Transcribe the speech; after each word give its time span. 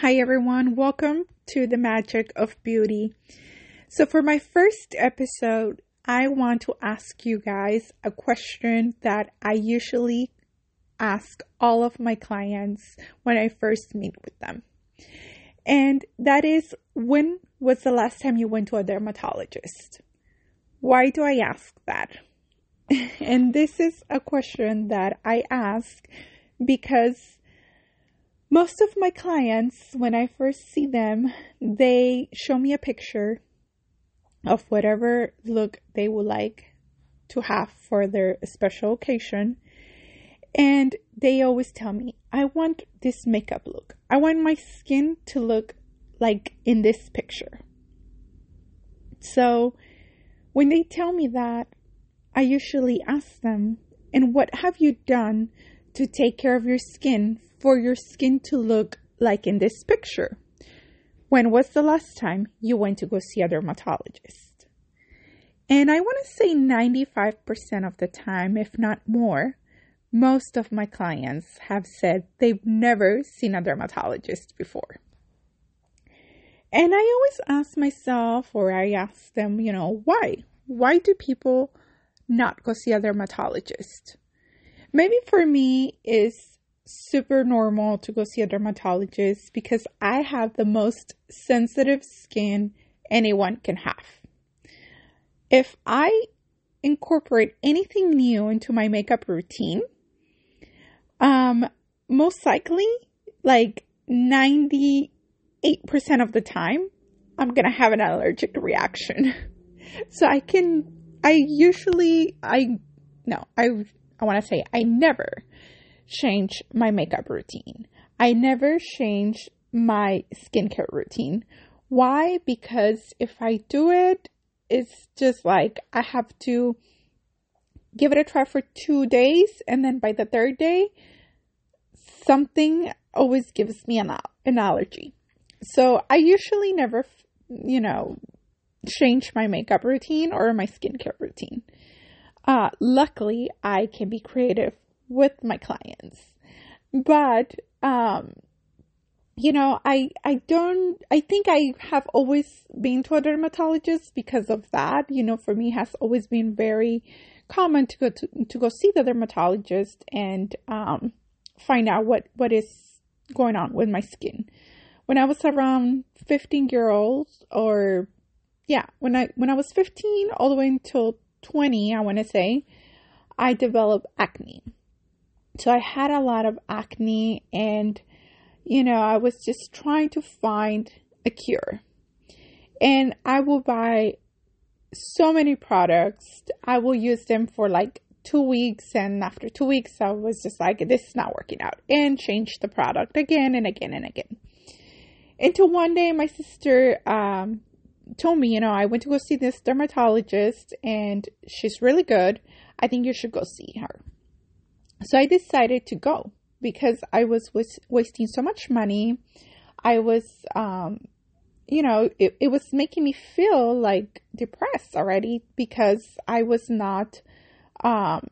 Hi, 0.00 0.14
everyone. 0.14 0.76
Welcome 0.76 1.24
to 1.48 1.66
the 1.66 1.76
magic 1.76 2.32
of 2.34 2.56
beauty. 2.62 3.12
So, 3.90 4.06
for 4.06 4.22
my 4.22 4.38
first 4.38 4.94
episode, 4.96 5.82
I 6.06 6.26
want 6.26 6.62
to 6.62 6.74
ask 6.80 7.26
you 7.26 7.38
guys 7.38 7.92
a 8.02 8.10
question 8.10 8.94
that 9.02 9.34
I 9.42 9.52
usually 9.52 10.30
ask 10.98 11.42
all 11.60 11.84
of 11.84 12.00
my 12.00 12.14
clients 12.14 12.96
when 13.24 13.36
I 13.36 13.50
first 13.50 13.94
meet 13.94 14.14
with 14.24 14.38
them. 14.38 14.62
And 15.66 16.06
that 16.18 16.46
is 16.46 16.74
when 16.94 17.40
was 17.58 17.80
the 17.80 17.92
last 17.92 18.22
time 18.22 18.38
you 18.38 18.48
went 18.48 18.68
to 18.68 18.76
a 18.76 18.82
dermatologist? 18.82 20.00
Why 20.80 21.10
do 21.10 21.24
I 21.24 21.34
ask 21.46 21.74
that? 21.84 22.08
and 23.20 23.52
this 23.52 23.78
is 23.78 24.02
a 24.08 24.18
question 24.18 24.88
that 24.88 25.20
I 25.26 25.44
ask 25.50 26.08
because 26.64 27.36
most 28.50 28.80
of 28.80 28.88
my 28.96 29.10
clients, 29.10 29.94
when 29.94 30.14
I 30.14 30.26
first 30.26 30.72
see 30.72 30.86
them, 30.86 31.32
they 31.60 32.28
show 32.34 32.58
me 32.58 32.72
a 32.72 32.78
picture 32.78 33.40
of 34.44 34.64
whatever 34.68 35.34
look 35.44 35.78
they 35.94 36.08
would 36.08 36.26
like 36.26 36.74
to 37.28 37.42
have 37.42 37.70
for 37.70 38.08
their 38.08 38.38
special 38.44 38.94
occasion. 38.94 39.56
And 40.52 40.96
they 41.16 41.40
always 41.42 41.70
tell 41.70 41.92
me, 41.92 42.16
I 42.32 42.46
want 42.46 42.82
this 43.02 43.24
makeup 43.24 43.62
look. 43.66 43.94
I 44.10 44.16
want 44.16 44.42
my 44.42 44.54
skin 44.54 45.18
to 45.26 45.38
look 45.38 45.76
like 46.18 46.54
in 46.64 46.82
this 46.82 47.08
picture. 47.08 47.60
So 49.20 49.74
when 50.52 50.70
they 50.70 50.82
tell 50.82 51.12
me 51.12 51.28
that, 51.28 51.68
I 52.34 52.40
usually 52.40 53.00
ask 53.06 53.40
them, 53.42 53.78
and 54.12 54.34
what 54.34 54.50
have 54.54 54.78
you 54.78 54.96
done 55.06 55.50
to 55.94 56.06
take 56.06 56.36
care 56.36 56.56
of 56.56 56.64
your 56.64 56.78
skin 56.78 57.40
for 57.60 57.78
your 57.78 57.94
skin 57.94 58.40
to 58.44 58.56
look 58.56 58.98
like 59.20 59.46
in 59.46 59.58
this 59.58 59.84
picture. 59.84 60.38
When 61.28 61.50
was 61.50 61.68
the 61.68 61.82
last 61.82 62.16
time 62.18 62.48
you 62.60 62.76
went 62.76 62.98
to 62.98 63.06
go 63.06 63.18
see 63.20 63.42
a 63.42 63.48
dermatologist? 63.48 64.66
And 65.68 65.90
I 65.90 66.00
want 66.00 66.18
to 66.24 66.32
say 66.32 66.54
95% 66.54 67.86
of 67.86 67.96
the 67.98 68.08
time, 68.08 68.56
if 68.56 68.76
not 68.76 69.00
more, 69.06 69.56
most 70.12 70.56
of 70.56 70.72
my 70.72 70.86
clients 70.86 71.58
have 71.68 71.86
said 71.86 72.26
they've 72.38 72.64
never 72.64 73.22
seen 73.22 73.54
a 73.54 73.60
dermatologist 73.60 74.54
before. 74.58 74.98
And 76.72 76.92
I 76.92 76.98
always 76.98 77.40
ask 77.46 77.76
myself, 77.76 78.50
or 78.52 78.72
I 78.72 78.90
ask 78.90 79.34
them, 79.34 79.60
you 79.60 79.72
know, 79.72 80.02
why? 80.04 80.44
Why 80.66 80.98
do 80.98 81.14
people 81.14 81.72
not 82.28 82.62
go 82.64 82.72
see 82.72 82.92
a 82.92 83.00
dermatologist? 83.00 84.16
Maybe 84.92 85.16
for 85.26 85.46
me 85.46 85.98
is 86.04 86.49
super 86.90 87.44
normal 87.44 87.98
to 87.98 88.12
go 88.12 88.24
see 88.24 88.42
a 88.42 88.46
dermatologist 88.46 89.52
because 89.52 89.86
I 90.00 90.22
have 90.22 90.54
the 90.54 90.64
most 90.64 91.14
sensitive 91.30 92.04
skin 92.04 92.72
anyone 93.10 93.56
can 93.56 93.76
have. 93.76 94.20
If 95.50 95.76
I 95.86 96.26
incorporate 96.82 97.54
anything 97.62 98.10
new 98.10 98.48
into 98.48 98.72
my 98.72 98.88
makeup 98.88 99.24
routine, 99.26 99.82
um, 101.20 101.68
most 102.08 102.44
likely, 102.46 102.86
like 103.42 103.84
98% 104.10 105.10
of 106.20 106.32
the 106.32 106.40
time, 106.40 106.88
I'm 107.38 107.54
gonna 107.54 107.70
have 107.70 107.92
an 107.92 108.00
allergic 108.00 108.56
reaction. 108.56 109.34
so 110.10 110.26
I 110.26 110.40
can, 110.40 110.84
I 111.22 111.32
usually, 111.46 112.36
I, 112.42 112.78
no, 113.26 113.44
I, 113.56 113.68
I 114.20 114.24
wanna 114.24 114.42
say 114.42 114.64
I 114.72 114.82
never 114.82 115.44
change 116.10 116.62
my 116.74 116.90
makeup 116.90 117.30
routine. 117.30 117.86
I 118.18 118.32
never 118.32 118.78
change 118.78 119.48
my 119.72 120.24
skincare 120.34 120.92
routine. 120.92 121.44
Why? 121.88 122.38
Because 122.44 123.14
if 123.18 123.40
I 123.40 123.60
do 123.68 123.90
it, 123.90 124.28
it's 124.68 125.08
just 125.16 125.44
like 125.44 125.80
I 125.92 126.02
have 126.02 126.28
to 126.40 126.76
give 127.96 128.12
it 128.12 128.18
a 128.18 128.24
try 128.24 128.44
for 128.44 128.62
two 128.86 129.06
days, 129.06 129.62
and 129.66 129.84
then 129.84 129.98
by 129.98 130.12
the 130.12 130.24
third 130.24 130.58
day, 130.58 130.88
something 132.26 132.92
always 133.14 133.50
gives 133.52 133.86
me 133.88 133.98
an, 133.98 134.16
an 134.44 134.58
allergy. 134.58 135.14
So 135.62 136.02
I 136.08 136.16
usually 136.16 136.72
never, 136.72 137.04
you 137.48 137.80
know, 137.80 138.16
change 138.86 139.32
my 139.34 139.46
makeup 139.46 139.84
routine 139.84 140.32
or 140.32 140.52
my 140.54 140.66
skincare 140.66 141.18
routine. 141.18 141.62
Uh, 142.46 142.70
luckily, 142.80 143.50
I 143.62 143.86
can 143.86 144.08
be 144.08 144.20
creative 144.20 144.74
with 145.10 145.44
my 145.44 145.58
clients. 145.58 146.32
But 146.92 147.54
um 147.82 148.32
you 149.36 149.52
know, 149.52 149.80
I 149.84 150.10
I 150.24 150.34
don't 150.46 151.02
I 151.10 151.20
think 151.20 151.46
I 151.48 151.74
have 151.78 152.06
always 152.14 152.66
been 152.80 153.02
to 153.04 153.14
a 153.14 153.20
dermatologist 153.20 154.14
because 154.14 154.48
of 154.48 154.70
that. 154.70 155.06
You 155.10 155.22
know, 155.22 155.36
for 155.36 155.54
me 155.54 155.70
has 155.70 155.94
always 156.00 156.26
been 156.26 156.54
very 156.54 157.02
common 157.48 157.86
to 157.88 157.98
go 157.98 158.10
to, 158.10 158.28
to 158.48 158.58
go 158.58 158.68
see 158.68 158.92
the 158.94 159.02
dermatologist 159.02 160.04
and 160.12 160.54
um 160.68 161.12
find 161.58 161.88
out 161.88 162.06
what 162.06 162.28
what 162.36 162.52
is 162.52 163.00
going 163.34 163.56
on 163.56 163.72
with 163.72 163.88
my 163.88 164.00
skin. 164.00 164.48
When 165.06 165.18
I 165.18 165.24
was 165.24 165.44
around 165.44 166.04
15 166.26 166.68
years 166.68 166.92
old 166.92 167.28
or 167.50 168.08
yeah, 168.70 168.86
when 169.00 169.16
I 169.16 169.30
when 169.34 169.50
I 169.50 169.54
was 169.54 169.72
15 169.72 170.30
all 170.36 170.48
the 170.48 170.54
way 170.54 170.68
until 170.68 171.18
20, 171.42 171.94
I 171.94 172.00
want 172.00 172.18
to 172.18 172.24
say, 172.24 172.64
I 173.38 173.52
developed 173.54 174.06
acne. 174.18 174.62
So 175.60 175.70
I 175.70 175.78
had 175.78 176.10
a 176.10 176.20
lot 176.20 176.46
of 176.46 176.58
acne 176.70 177.44
and, 177.52 178.00
you 178.64 178.82
know, 178.82 178.94
I 178.94 179.18
was 179.18 179.36
just 179.44 179.72
trying 179.74 180.08
to 180.10 180.22
find 180.22 180.90
a 181.26 181.30
cure. 181.30 181.80
And 182.80 183.14
I 183.26 183.40
will 183.40 183.60
buy 183.60 184.14
so 184.94 185.34
many 185.34 185.56
products. 185.56 186.24
I 186.64 186.78
will 186.78 186.94
use 186.94 187.26
them 187.26 187.46
for 187.46 187.68
like 187.68 188.00
two 188.24 188.40
weeks. 188.40 188.94
And 188.94 189.22
after 189.22 189.50
two 189.50 189.66
weeks, 189.66 190.00
I 190.00 190.12
was 190.12 190.40
just 190.42 190.58
like, 190.60 190.78
this 190.78 191.02
is 191.08 191.14
not 191.14 191.34
working 191.34 191.60
out 191.60 191.80
and 191.90 192.18
change 192.18 192.58
the 192.62 192.68
product 192.68 193.18
again 193.18 193.54
and 193.54 193.66
again 193.66 193.92
and 193.92 194.06
again. 194.06 194.36
Until 195.38 195.68
one 195.68 195.94
day, 195.94 196.12
my 196.12 196.26
sister, 196.26 197.00
um, 197.06 197.60
told 198.16 198.38
me, 198.38 198.48
you 198.48 198.60
know, 198.60 198.72
I 198.72 198.86
went 198.86 199.02
to 199.02 199.10
go 199.10 199.18
see 199.18 199.36
this 199.36 199.60
dermatologist 199.60 200.74
and 200.82 201.28
she's 201.46 201.82
really 201.82 202.02
good. 202.02 202.40
I 202.78 202.88
think 202.88 203.04
you 203.04 203.12
should 203.12 203.32
go 203.32 203.42
see 203.44 203.74
her. 203.78 204.00
So 205.02 205.18
I 205.18 205.26
decided 205.26 205.86
to 205.86 205.96
go 205.96 206.32
because 206.60 207.00
I 207.12 207.24
was, 207.24 207.50
was 207.52 207.78
wasting 207.88 208.26
so 208.26 208.42
much 208.42 208.68
money. 208.68 209.18
I 209.82 209.98
was, 209.98 210.24
um, 210.54 211.06
you 211.66 211.82
know, 211.82 212.10
it, 212.18 212.36
it 212.40 212.48
was 212.48 212.72
making 212.72 213.04
me 213.04 213.12
feel 213.12 213.78
like 213.78 214.22
depressed 214.34 214.94
already 214.94 215.42
because 215.56 216.16
I 216.28 216.42
was 216.42 216.68
not, 216.68 217.22
um, 217.82 218.28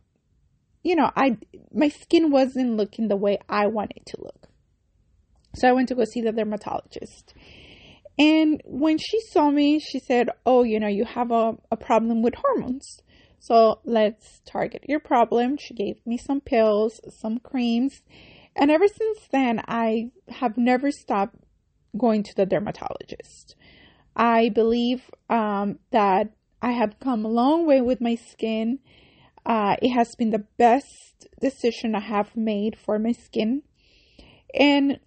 you 0.82 0.94
know, 0.94 1.10
I, 1.16 1.38
my 1.72 1.88
skin 1.88 2.30
wasn't 2.30 2.76
looking 2.76 3.08
the 3.08 3.16
way 3.16 3.38
I 3.48 3.66
wanted 3.68 4.04
to 4.06 4.20
look. 4.20 4.48
So 5.54 5.68
I 5.68 5.72
went 5.72 5.88
to 5.88 5.94
go 5.94 6.04
see 6.04 6.20
the 6.20 6.32
dermatologist. 6.32 7.34
And 8.18 8.60
when 8.64 8.98
she 8.98 9.20
saw 9.30 9.50
me, 9.50 9.78
she 9.78 10.00
said, 10.00 10.28
Oh, 10.44 10.64
you 10.64 10.80
know, 10.80 10.88
you 10.88 11.04
have 11.04 11.30
a, 11.30 11.56
a 11.70 11.76
problem 11.76 12.22
with 12.22 12.34
hormones. 12.34 13.00
So 13.38 13.80
let's 13.84 14.40
target 14.44 14.84
your 14.88 15.00
problem. 15.00 15.56
She 15.56 15.74
gave 15.74 16.04
me 16.06 16.18
some 16.18 16.40
pills, 16.40 17.00
some 17.08 17.38
creams, 17.38 18.02
and 18.58 18.72
ever 18.72 18.88
since 18.88 19.20
then, 19.30 19.62
I 19.68 20.10
have 20.28 20.58
never 20.58 20.90
stopped 20.90 21.36
going 21.96 22.24
to 22.24 22.34
the 22.34 22.44
dermatologist. 22.44 23.54
I 24.16 24.48
believe 24.48 25.10
um, 25.30 25.78
that 25.92 26.30
I 26.60 26.72
have 26.72 26.98
come 26.98 27.24
a 27.24 27.28
long 27.28 27.66
way 27.66 27.80
with 27.80 28.00
my 28.00 28.16
skin. 28.16 28.80
Uh, 29.46 29.76
it 29.80 29.90
has 29.90 30.16
been 30.16 30.30
the 30.30 30.44
best 30.58 31.28
decision 31.40 31.94
I 31.94 32.00
have 32.00 32.36
made 32.36 32.76
for 32.76 32.98
my 32.98 33.12
skin. 33.12 33.62
And 34.52 34.98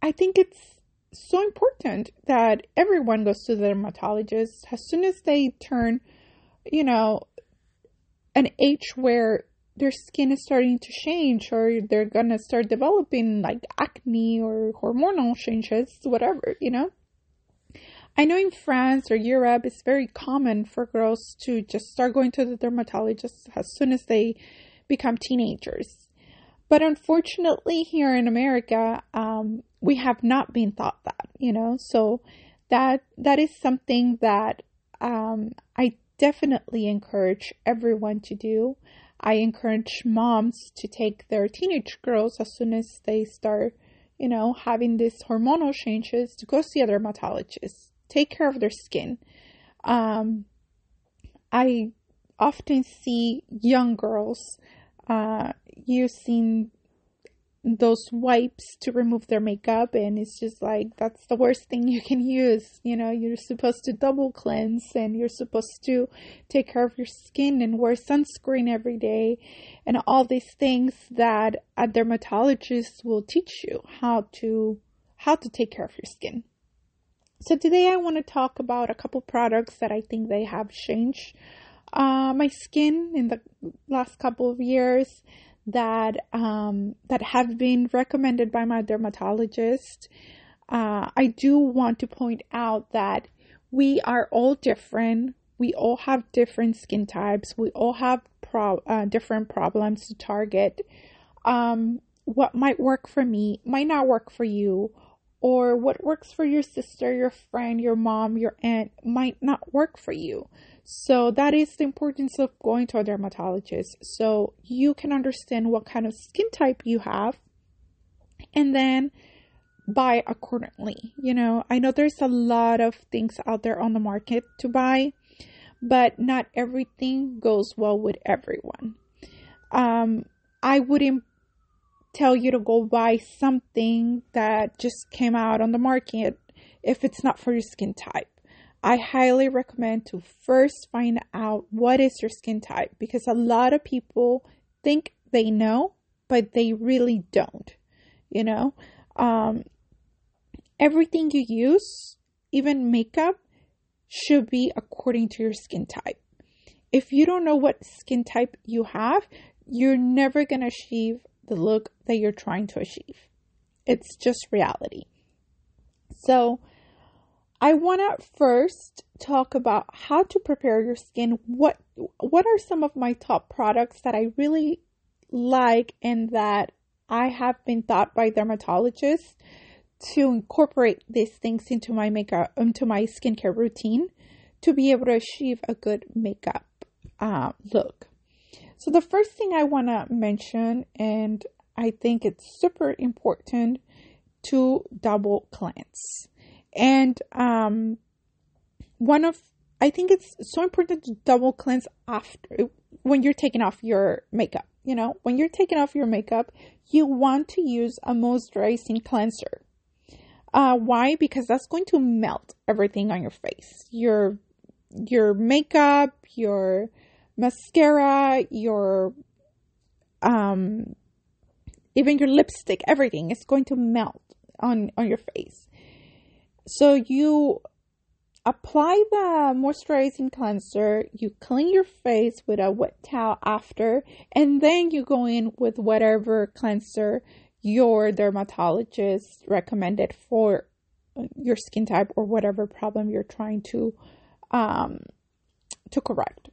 I 0.00 0.12
think 0.12 0.38
it's 0.38 0.80
so 1.12 1.42
important 1.42 2.10
that 2.26 2.68
everyone 2.76 3.24
goes 3.24 3.44
to 3.44 3.56
the 3.56 3.66
dermatologist 3.66 4.66
as 4.70 4.86
soon 4.86 5.04
as 5.04 5.22
they 5.22 5.56
turn, 5.60 6.00
you 6.70 6.84
know, 6.84 7.22
an 8.34 8.48
age 8.60 8.92
where 8.96 9.44
their 9.76 9.90
skin 9.90 10.32
is 10.32 10.42
starting 10.42 10.78
to 10.78 10.92
change 10.92 11.50
or 11.52 11.80
they're 11.88 12.04
gonna 12.04 12.38
start 12.38 12.68
developing 12.68 13.42
like 13.42 13.60
acne 13.80 14.40
or 14.40 14.72
hormonal 14.82 15.36
changes, 15.36 15.98
whatever, 16.02 16.56
you 16.60 16.70
know. 16.70 16.90
I 18.16 18.26
know 18.26 18.36
in 18.36 18.50
France 18.50 19.10
or 19.10 19.16
Europe 19.16 19.64
it's 19.64 19.82
very 19.82 20.06
common 20.06 20.66
for 20.66 20.84
girls 20.86 21.34
to 21.42 21.62
just 21.62 21.86
start 21.86 22.12
going 22.12 22.30
to 22.32 22.44
the 22.44 22.56
dermatologist 22.56 23.48
as 23.56 23.72
soon 23.74 23.92
as 23.92 24.04
they 24.04 24.36
become 24.88 25.16
teenagers. 25.16 26.08
But 26.68 26.82
unfortunately, 26.82 27.82
here 27.82 28.14
in 28.14 28.28
America, 28.28 29.02
um, 29.14 29.62
we 29.80 29.96
have 29.96 30.22
not 30.22 30.52
been 30.52 30.72
taught 30.72 31.02
that, 31.04 31.28
you 31.38 31.52
know. 31.52 31.76
So 31.78 32.20
that 32.70 33.02
that 33.18 33.38
is 33.38 33.54
something 33.60 34.18
that 34.22 34.62
um, 35.00 35.52
I 35.76 35.96
definitely 36.22 36.86
encourage 36.86 37.52
everyone 37.66 38.20
to 38.20 38.32
do. 38.36 38.76
I 39.20 39.34
encourage 39.34 40.04
moms 40.04 40.70
to 40.76 40.86
take 40.86 41.26
their 41.26 41.48
teenage 41.48 41.98
girls 42.00 42.38
as 42.38 42.54
soon 42.54 42.72
as 42.72 43.00
they 43.04 43.24
start, 43.24 43.74
you 44.20 44.28
know, 44.28 44.52
having 44.52 44.98
these 44.98 45.24
hormonal 45.24 45.74
changes 45.74 46.36
to 46.36 46.46
go 46.46 46.62
see 46.62 46.80
a 46.80 46.86
dermatologist, 46.86 47.90
take 48.08 48.30
care 48.30 48.48
of 48.48 48.60
their 48.60 48.70
skin. 48.70 49.18
Um, 49.82 50.44
I 51.50 51.90
often 52.38 52.84
see 52.84 53.42
young 53.50 53.96
girls 53.96 54.60
uh, 55.08 55.54
using 55.74 56.70
those 57.64 58.08
wipes 58.10 58.76
to 58.80 58.90
remove 58.90 59.28
their 59.28 59.40
makeup 59.40 59.94
and 59.94 60.18
it's 60.18 60.38
just 60.40 60.60
like 60.60 60.88
that's 60.96 61.24
the 61.28 61.36
worst 61.36 61.68
thing 61.68 61.86
you 61.86 62.02
can 62.02 62.20
use. 62.20 62.80
You 62.82 62.96
know 62.96 63.10
you're 63.10 63.36
supposed 63.36 63.84
to 63.84 63.92
double 63.92 64.32
cleanse 64.32 64.90
and 64.94 65.16
you're 65.16 65.28
supposed 65.28 65.84
to 65.84 66.08
take 66.48 66.72
care 66.72 66.84
of 66.84 66.98
your 66.98 67.06
skin 67.06 67.62
and 67.62 67.78
wear 67.78 67.94
sunscreen 67.94 68.68
every 68.68 68.98
day 68.98 69.38
and 69.86 69.98
all 70.06 70.24
these 70.24 70.52
things 70.58 70.94
that 71.10 71.64
a 71.76 71.86
dermatologist 71.86 73.02
will 73.04 73.22
teach 73.22 73.64
you 73.64 73.82
how 74.00 74.26
to 74.40 74.80
how 75.18 75.36
to 75.36 75.48
take 75.48 75.70
care 75.70 75.84
of 75.84 75.92
your 75.92 76.10
skin. 76.10 76.42
So 77.40 77.56
today 77.56 77.88
i 77.88 77.96
want 77.96 78.16
to 78.16 78.22
talk 78.22 78.58
about 78.58 78.90
a 78.90 78.94
couple 78.94 79.20
products 79.20 79.76
that 79.78 79.92
i 79.92 80.00
think 80.00 80.28
they 80.28 80.44
have 80.44 80.70
changed 80.70 81.36
uh, 81.92 82.32
my 82.34 82.48
skin 82.48 83.12
in 83.14 83.28
the 83.28 83.40
last 83.88 84.18
couple 84.18 84.50
of 84.50 84.60
years 84.60 85.22
that 85.66 86.16
um, 86.32 86.96
that 87.08 87.22
have 87.22 87.58
been 87.58 87.88
recommended 87.92 88.50
by 88.50 88.64
my 88.64 88.82
dermatologist. 88.82 90.08
Uh, 90.68 91.10
I 91.16 91.26
do 91.26 91.58
want 91.58 91.98
to 92.00 92.06
point 92.06 92.42
out 92.52 92.92
that 92.92 93.28
we 93.70 94.00
are 94.02 94.28
all 94.30 94.54
different. 94.54 95.34
We 95.58 95.74
all 95.74 95.98
have 95.98 96.30
different 96.32 96.76
skin 96.76 97.06
types. 97.06 97.54
We 97.56 97.70
all 97.70 97.94
have 97.94 98.22
pro- 98.40 98.82
uh, 98.86 99.04
different 99.06 99.48
problems 99.48 100.08
to 100.08 100.14
target. 100.14 100.86
Um, 101.44 102.00
what 102.24 102.54
might 102.54 102.80
work 102.80 103.08
for 103.08 103.24
me 103.24 103.60
might 103.64 103.86
not 103.86 104.06
work 104.06 104.30
for 104.30 104.44
you, 104.44 104.92
or 105.40 105.76
what 105.76 106.04
works 106.04 106.32
for 106.32 106.44
your 106.44 106.62
sister, 106.62 107.12
your 107.12 107.30
friend, 107.30 107.80
your 107.80 107.96
mom, 107.96 108.38
your 108.38 108.56
aunt 108.62 108.92
might 109.04 109.36
not 109.40 109.72
work 109.74 109.98
for 109.98 110.12
you. 110.12 110.48
So 110.84 111.30
that 111.30 111.54
is 111.54 111.76
the 111.76 111.84
importance 111.84 112.38
of 112.38 112.58
going 112.62 112.86
to 112.88 112.98
a 112.98 113.04
dermatologist 113.04 113.96
so 114.02 114.54
you 114.62 114.94
can 114.94 115.12
understand 115.12 115.70
what 115.70 115.86
kind 115.86 116.06
of 116.06 116.14
skin 116.14 116.50
type 116.50 116.82
you 116.84 117.00
have 117.00 117.38
and 118.54 118.74
then 118.74 119.12
buy 119.86 120.22
accordingly. 120.26 121.12
You 121.16 121.34
know, 121.34 121.64
I 121.70 121.78
know 121.78 121.92
there's 121.92 122.20
a 122.20 122.28
lot 122.28 122.80
of 122.80 122.96
things 123.10 123.38
out 123.46 123.62
there 123.62 123.80
on 123.80 123.92
the 123.92 124.00
market 124.00 124.44
to 124.58 124.68
buy, 124.68 125.12
but 125.80 126.18
not 126.18 126.46
everything 126.54 127.38
goes 127.40 127.74
well 127.76 127.98
with 127.98 128.16
everyone. 128.26 128.96
Um, 129.70 130.24
I 130.62 130.80
wouldn't 130.80 131.24
tell 132.12 132.36
you 132.36 132.50
to 132.50 132.58
go 132.58 132.84
buy 132.84 133.16
something 133.16 134.22
that 134.32 134.78
just 134.78 135.10
came 135.10 135.34
out 135.34 135.60
on 135.60 135.72
the 135.72 135.78
market 135.78 136.38
if 136.82 137.04
it's 137.04 137.24
not 137.24 137.38
for 137.38 137.52
your 137.52 137.62
skin 137.62 137.94
type. 137.94 138.28
I 138.82 138.96
highly 138.96 139.48
recommend 139.48 140.06
to 140.06 140.22
first 140.44 140.88
find 140.90 141.20
out 141.32 141.66
what 141.70 142.00
is 142.00 142.18
your 142.20 142.30
skin 142.30 142.60
type 142.60 142.96
because 142.98 143.24
a 143.28 143.34
lot 143.34 143.72
of 143.72 143.84
people 143.84 144.44
think 144.82 145.14
they 145.30 145.50
know, 145.50 145.94
but 146.28 146.52
they 146.52 146.72
really 146.72 147.24
don't. 147.30 147.74
You 148.28 148.44
know, 148.44 148.74
um, 149.16 149.64
everything 150.80 151.30
you 151.32 151.44
use, 151.46 152.16
even 152.50 152.90
makeup, 152.90 153.36
should 154.08 154.50
be 154.50 154.72
according 154.76 155.28
to 155.30 155.42
your 155.42 155.52
skin 155.52 155.86
type. 155.86 156.20
If 156.90 157.12
you 157.12 157.24
don't 157.24 157.44
know 157.44 157.56
what 157.56 157.84
skin 157.84 158.24
type 158.24 158.56
you 158.64 158.84
have, 158.84 159.26
you're 159.66 159.96
never 159.96 160.44
going 160.44 160.60
to 160.60 160.66
achieve 160.66 161.20
the 161.48 161.54
look 161.56 161.90
that 162.06 162.16
you're 162.16 162.32
trying 162.32 162.66
to 162.68 162.80
achieve. 162.80 163.28
It's 163.86 164.16
just 164.16 164.48
reality. 164.50 165.04
So, 166.24 166.60
I 167.62 167.74
want 167.74 168.00
to 168.00 168.26
first 168.36 169.04
talk 169.20 169.54
about 169.54 169.86
how 169.92 170.24
to 170.24 170.40
prepare 170.40 170.82
your 170.82 170.96
skin. 170.96 171.38
What 171.46 171.78
what 172.18 172.44
are 172.44 172.58
some 172.58 172.82
of 172.82 172.96
my 172.96 173.12
top 173.12 173.48
products 173.48 174.00
that 174.00 174.16
I 174.16 174.32
really 174.36 174.80
like 175.30 175.94
and 176.02 176.30
that 176.30 176.72
I 177.08 177.28
have 177.28 177.64
been 177.64 177.84
taught 177.84 178.16
by 178.16 178.30
dermatologists 178.30 179.34
to 180.14 180.32
incorporate 180.32 181.04
these 181.08 181.30
things 181.30 181.66
into 181.70 181.92
my 181.92 182.10
makeup 182.10 182.50
into 182.56 182.84
my 182.84 183.04
skincare 183.04 183.56
routine 183.56 184.08
to 184.62 184.74
be 184.74 184.90
able 184.90 185.06
to 185.06 185.14
achieve 185.14 185.60
a 185.68 185.74
good 185.76 186.04
makeup 186.16 186.66
uh, 187.20 187.52
look. 187.72 188.08
So 188.76 188.90
the 188.90 189.00
first 189.00 189.30
thing 189.34 189.52
I 189.54 189.62
want 189.62 189.86
to 189.86 190.12
mention, 190.12 190.84
and 190.96 191.46
I 191.76 191.92
think 191.92 192.24
it's 192.24 192.58
super 192.60 192.96
important 192.98 193.80
to 194.46 194.84
double 195.00 195.46
cleanse. 195.52 196.26
And 196.74 197.18
um, 197.32 197.98
one 198.98 199.24
of 199.24 199.38
I 199.80 199.90
think 199.90 200.12
it's 200.12 200.36
so 200.40 200.62
important 200.62 201.02
to 201.04 201.16
double 201.24 201.52
cleanse 201.52 201.88
after 202.06 202.68
when 203.02 203.24
you're 203.24 203.32
taking 203.32 203.62
off 203.62 203.82
your 203.82 204.22
makeup. 204.30 204.66
You 204.84 204.94
know, 204.94 205.16
when 205.22 205.38
you're 205.38 205.48
taking 205.48 205.78
off 205.78 205.94
your 205.94 206.06
makeup, 206.06 206.52
you 206.90 207.04
want 207.06 207.48
to 207.48 207.62
use 207.62 207.98
a 208.04 208.14
moisturizing 208.14 209.04
cleanser. 209.04 209.62
Uh, 210.54 210.76
why? 210.76 211.16
Because 211.16 211.46
that's 211.46 211.66
going 211.66 211.84
to 211.86 211.98
melt 211.98 212.54
everything 212.68 213.10
on 213.10 213.22
your 213.22 213.30
face. 213.30 213.86
Your 213.90 214.38
your 214.94 215.34
makeup, 215.34 216.10
your 216.34 216.88
mascara, 217.36 218.44
your 218.50 219.14
um 220.22 220.94
even 221.94 222.18
your 222.18 222.28
lipstick, 222.28 222.82
everything 222.86 223.30
is 223.30 223.44
going 223.44 223.64
to 223.64 223.76
melt 223.76 224.22
on 224.60 224.90
on 224.96 225.08
your 225.08 225.18
face. 225.34 225.66
So 226.76 226.94
you 226.94 227.60
apply 228.46 229.04
the 229.10 229.52
moisturizing 229.54 230.32
cleanser, 230.32 231.04
you 231.12 231.32
clean 231.38 231.70
your 231.70 231.84
face 231.84 232.42
with 232.46 232.60
a 232.60 232.70
wet 232.70 232.96
towel 233.02 233.38
after, 233.44 234.02
and 234.32 234.62
then 234.62 234.90
you 234.90 235.04
go 235.04 235.26
in 235.26 235.52
with 235.58 235.78
whatever 235.78 236.46
cleanser 236.46 237.22
your 237.60 238.10
dermatologist 238.10 239.44
recommended 239.46 240.14
for 240.14 240.66
your 241.36 241.56
skin 241.56 241.84
type 241.84 242.10
or 242.16 242.24
whatever 242.24 242.66
problem 242.66 243.10
you're 243.10 243.22
trying 243.22 243.60
to 243.60 243.94
um, 244.50 245.00
to 245.90 246.00
correct. 246.00 246.48